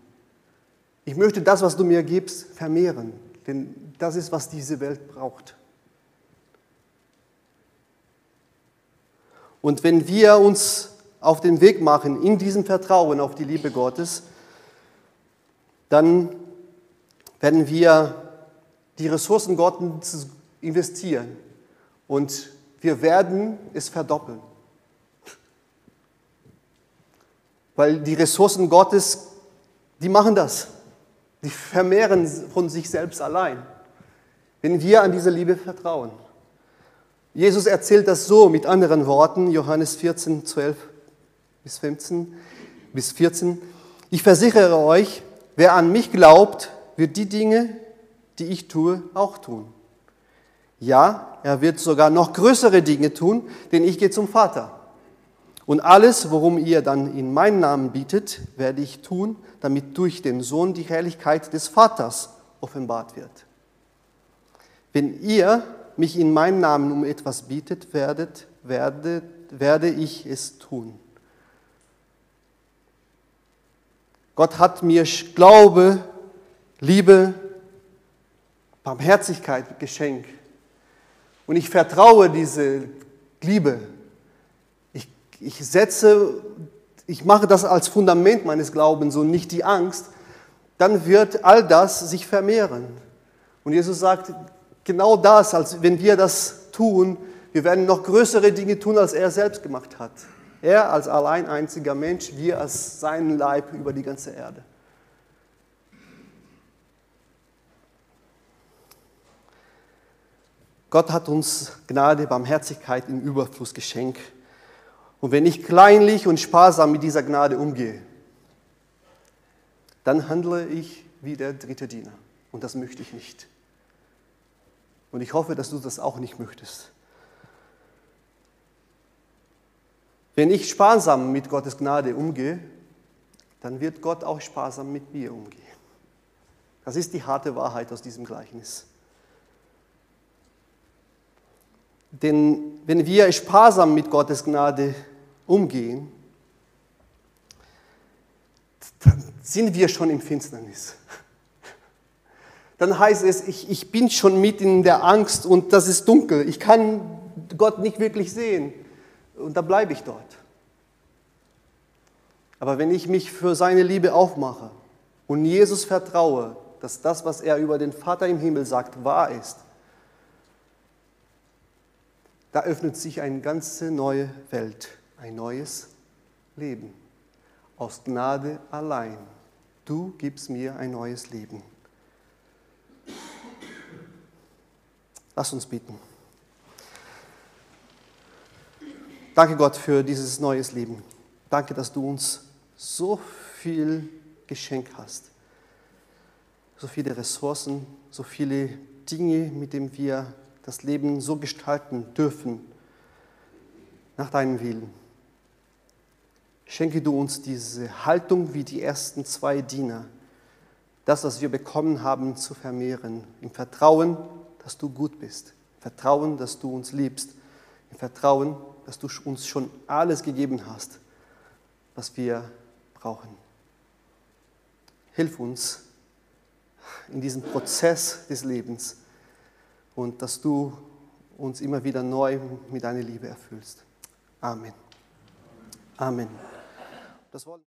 Ich 1.05 1.17
möchte 1.17 1.43
das, 1.43 1.63
was 1.63 1.77
du 1.77 1.85
mir 1.85 2.03
gibst, 2.03 2.47
vermehren. 2.55 3.13
Denn 3.47 3.95
das 3.99 4.17
ist, 4.17 4.33
was 4.33 4.49
diese 4.49 4.81
Welt 4.81 5.09
braucht. 5.09 5.55
Und 9.61 9.83
wenn 9.83 10.07
wir 10.07 10.37
uns 10.39 10.91
auf 11.21 11.41
den 11.41 11.61
Weg 11.61 11.81
machen 11.81 12.23
in 12.23 12.39
diesem 12.39 12.65
Vertrauen 12.65 13.21
auf 13.21 13.35
die 13.35 13.45
Liebe 13.45 13.71
Gottes, 13.71 14.25
dann 15.89 16.29
werden 17.41 17.67
wir 17.67 18.15
die 18.99 19.09
Ressourcen 19.09 19.57
Gottes 19.57 20.27
investieren 20.61 21.37
und 22.09 22.51
wir 22.81 23.01
werden 23.01 23.59
es 23.73 23.89
verdoppeln. 23.89 24.41
Weil 27.77 28.01
die 28.01 28.15
Ressourcen 28.15 28.69
Gottes, 28.69 29.29
die 30.01 30.09
machen 30.09 30.35
das. 30.35 30.69
Die 31.45 31.51
vermehren 31.51 32.27
von 32.27 32.69
sich 32.69 32.89
selbst 32.89 33.21
allein, 33.21 33.63
wenn 34.63 34.81
wir 34.81 35.03
an 35.03 35.13
diese 35.13 35.31
Liebe 35.31 35.57
vertrauen. 35.57 36.11
Jesus 37.35 37.67
erzählt 37.67 38.09
das 38.09 38.27
so 38.27 38.49
mit 38.49 38.65
anderen 38.65 39.07
Worten, 39.07 39.51
Johannes 39.51 39.97
14, 39.97 40.47
12 40.47 40.77
bis 41.63 41.79
15 41.79 42.35
bis 42.95 43.13
14. 43.13 43.61
Ich 44.11 44.23
versichere 44.23 44.77
euch, 44.79 45.23
wer 45.57 45.75
an 45.75 45.93
mich 45.93 46.13
glaubt, 46.13 46.71
wird 46.97 47.17
die 47.17 47.29
Dinge, 47.29 47.77
die 48.39 48.47
ich 48.47 48.69
tue, 48.69 49.03
auch 49.13 49.39
tun. 49.39 49.67
Ja, 50.81 51.39
er 51.43 51.61
wird 51.61 51.79
sogar 51.79 52.09
noch 52.11 52.33
größere 52.33 52.83
Dinge 52.83 53.13
tun, 53.13 53.49
denn 53.73 53.85
ich 53.85 53.99
gehe 53.99 54.11
zum 54.11 54.29
Vater. 54.29 54.84
Und 55.67 55.81
alles, 55.81 56.31
worum 56.31 56.59
ihr 56.59 56.83
dann 56.83 57.17
in 57.17 57.33
meinen 57.33 57.61
Namen 57.61 57.93
bietet, 57.93 58.41
werde 58.57 58.83
ich 58.83 59.01
tun, 59.01 59.37
damit 59.61 59.97
durch 59.97 60.21
den 60.21 60.43
Sohn 60.43 60.75
die 60.75 60.83
Herrlichkeit 60.83 61.53
des 61.53 61.69
Vaters 61.69 62.31
offenbart 62.61 63.17
wird. 63.17 63.47
Wenn 64.93 65.21
ihr 65.23 65.63
mich 65.97 66.19
in 66.19 66.33
meinen 66.33 66.61
Namen 66.61 66.93
um 66.93 67.05
etwas 67.05 67.43
bietet, 67.43 67.95
werdet, 67.95 68.47
werde, 68.63 69.23
werde 69.51 69.89
ich 69.89 70.27
es 70.27 70.59
tun. 70.59 70.99
Gott 74.35 74.59
hat 74.59 74.83
mir 74.83 75.05
Glaube, 75.35 76.05
Liebe, 76.81 77.35
Barmherzigkeit 78.83 79.79
geschenkt. 79.79 80.29
Und 81.47 81.57
ich 81.57 81.71
vertraue 81.71 82.29
diese 82.29 82.89
Liebe. 83.41 83.81
Ich, 85.41 85.65
setze, 85.67 86.43
ich 87.07 87.25
mache 87.25 87.47
das 87.47 87.65
als 87.65 87.89
Fundament 87.89 88.45
meines 88.45 88.73
Glaubens 88.73 89.17
und 89.17 89.31
nicht 89.31 89.53
die 89.53 89.65
Angst. 89.65 90.07
Dann 90.79 91.07
wird 91.07 91.45
all 91.45 91.67
das 91.67 92.01
sich 92.11 92.27
vermehren. 92.27 92.87
Und 93.63 93.73
Jesus 93.73 94.01
sagt, 94.01 94.33
genau 94.85 95.17
das, 95.17 95.55
als 95.55 95.83
wenn 95.83 95.99
wir 95.99 96.17
das 96.17 96.71
tun, 96.73 97.17
wir 97.53 97.65
werden 97.65 97.87
noch 97.87 98.03
größere 98.03 98.53
Dinge 98.53 98.79
tun, 98.79 98.99
als 98.99 99.13
er 99.13 99.31
selbst 99.31 99.63
gemacht 99.63 99.99
hat. 99.99 100.13
Er 100.61 100.91
als 100.91 101.09
allein 101.09 101.47
einziger 101.47 101.95
Mensch, 101.95 102.33
wir 102.37 102.61
als 102.61 103.01
sein 103.01 103.39
Leib 103.39 103.73
über 103.73 103.93
die 103.93 104.03
ganze 104.03 104.31
Erde. 104.31 104.63
Gott 110.91 111.11
hat 111.11 111.29
uns 111.29 111.73
Gnade, 111.87 112.27
Barmherzigkeit 112.27 113.09
im 113.09 113.21
Überfluss 113.21 113.75
geschenkt. 113.75 114.21
Und 115.25 115.31
wenn 115.31 115.47
ich 115.47 115.65
kleinlich 115.65 116.27
und 116.27 116.39
sparsam 116.39 116.93
mit 116.93 117.03
dieser 117.03 117.23
Gnade 117.23 117.57
umgehe, 117.57 118.03
dann 120.05 120.29
handle 120.29 120.67
ich 120.67 121.03
wie 121.23 121.35
der 121.35 121.55
dritte 121.55 121.89
Diener. 121.89 122.13
Und 122.53 122.63
das 122.63 122.75
möchte 122.75 123.01
ich 123.01 123.15
nicht. 123.15 123.47
Und 125.13 125.23
ich 125.23 125.33
hoffe, 125.33 125.55
dass 125.55 125.71
du 125.71 125.79
das 125.79 125.99
auch 125.99 126.19
nicht 126.19 126.39
möchtest. 126.39 126.91
Wenn 130.35 130.51
ich 130.51 130.69
sparsam 130.69 131.33
mit 131.33 131.49
Gottes 131.49 131.79
Gnade 131.79 132.15
umgehe, 132.15 132.59
dann 133.63 133.81
wird 133.81 134.03
Gott 134.03 134.25
auch 134.25 134.43
sparsam 134.43 134.93
mit 134.93 135.15
mir 135.15 135.33
umgehen. 135.33 135.63
Das 136.85 136.97
ist 136.97 137.15
die 137.15 137.23
harte 137.23 137.57
Wahrheit 137.57 137.91
aus 137.93 138.03
diesem 138.03 138.27
Gleichnis. 138.27 138.85
Denn 142.11 142.83
wenn 142.85 143.07
wir 143.07 143.33
sparsam 143.33 143.95
mit 143.95 144.11
Gottes 144.11 144.45
Gnade 144.45 144.95
umgehen, 145.47 146.11
dann 149.05 149.23
sind 149.43 149.75
wir 149.75 149.89
schon 149.89 150.11
im 150.11 150.21
Finsternis. 150.21 150.97
Dann 152.79 152.99
heißt 152.99 153.25
es, 153.25 153.47
ich, 153.47 153.71
ich 153.71 153.91
bin 153.91 154.11
schon 154.11 154.41
mitten 154.41 154.65
in 154.65 154.83
der 154.83 155.05
Angst 155.05 155.47
und 155.47 155.73
das 155.73 155.87
ist 155.87 156.07
dunkel. 156.09 156.49
Ich 156.49 156.59
kann 156.59 157.01
Gott 157.57 157.79
nicht 157.79 158.01
wirklich 158.01 158.33
sehen. 158.33 158.73
Und 159.37 159.57
da 159.57 159.63
bleibe 159.63 159.93
ich 159.93 160.03
dort. 160.03 160.39
Aber 162.59 162.79
wenn 162.79 162.91
ich 162.91 163.09
mich 163.09 163.31
für 163.31 163.55
seine 163.55 163.83
Liebe 163.83 164.15
aufmache 164.15 164.71
und 165.27 165.45
Jesus 165.45 165.85
vertraue, 165.85 166.57
dass 166.81 167.01
das, 167.01 167.25
was 167.25 167.41
er 167.41 167.57
über 167.59 167.79
den 167.79 167.93
Vater 167.93 168.27
im 168.27 168.39
Himmel 168.39 168.67
sagt, 168.67 169.05
wahr 169.05 169.31
ist, 169.31 169.59
da 172.53 172.63
öffnet 172.63 172.97
sich 172.97 173.21
eine 173.21 173.41
ganze 173.41 173.91
neue 173.91 174.31
Welt, 174.51 174.89
ein 175.19 175.35
neues 175.35 175.89
Leben. 176.57 176.93
Aus 177.77 178.03
Gnade 178.05 178.61
allein. 178.71 179.19
Du 179.85 180.15
gibst 180.19 180.49
mir 180.51 180.77
ein 180.77 180.93
neues 180.93 181.31
Leben. 181.31 181.63
Lass 185.37 185.53
uns 185.53 185.67
beten. 185.67 185.99
Danke 189.35 189.57
Gott 189.57 189.77
für 189.77 190.05
dieses 190.05 190.39
neues 190.39 190.73
Leben. 190.73 191.03
Danke, 191.51 191.75
dass 191.75 191.93
du 191.93 192.09
uns 192.09 192.45
so 192.77 193.19
viel 193.57 194.09
Geschenk 194.47 194.91
hast. 194.97 195.25
So 196.77 196.87
viele 196.87 197.17
Ressourcen, 197.17 197.87
so 198.11 198.23
viele 198.23 198.69
Dinge, 199.11 199.51
mit 199.51 199.73
denen 199.73 199.97
wir 199.97 200.33
das 200.63 200.83
Leben 200.83 201.21
so 201.21 201.37
gestalten 201.37 202.15
dürfen, 202.15 202.61
nach 204.17 204.31
deinem 204.31 204.61
Willen. 204.61 205.04
Schenke 206.67 207.03
du 207.03 207.19
uns 207.19 207.43
diese 207.43 208.07
Haltung 208.07 208.55
wie 208.55 208.65
die 208.65 208.83
ersten 208.83 209.25
zwei 209.25 209.61
Diener, 209.61 210.07
das, 211.05 211.25
was 211.25 211.41
wir 211.41 211.51
bekommen 211.51 212.03
haben, 212.03 212.37
zu 212.37 212.55
vermehren, 212.55 213.25
im 213.41 213.51
Vertrauen, 213.51 214.17
dass 214.63 214.79
du 214.79 214.89
gut 214.89 215.19
bist, 215.21 215.53
im 215.77 215.83
Vertrauen, 215.83 216.39
dass 216.39 216.59
du 216.59 216.75
uns 216.75 216.93
liebst, 216.93 217.31
im 217.91 217.99
Vertrauen, 217.99 218.57
dass 218.87 218.99
du 218.99 219.09
uns 219.25 219.47
schon 219.47 219.71
alles 219.87 220.23
gegeben 220.23 220.67
hast, 220.67 220.99
was 221.95 222.17
wir 222.17 222.51
brauchen. 222.95 223.29
Hilf 225.13 225.39
uns 225.39 225.83
in 227.13 227.21
diesem 227.21 227.43
Prozess 227.43 228.27
des 228.29 228.45
Lebens 228.45 228.97
und 229.95 230.21
dass 230.23 230.41
du 230.41 230.77
uns 231.37 231.61
immer 231.61 231.83
wieder 231.85 232.03
neu 232.03 232.39
mit 232.71 232.83
deiner 232.83 233.03
Liebe 233.03 233.29
erfüllst. 233.29 233.85
Amen. 234.41 234.73
Amen. 235.97 236.29
تصوال 237.35 237.61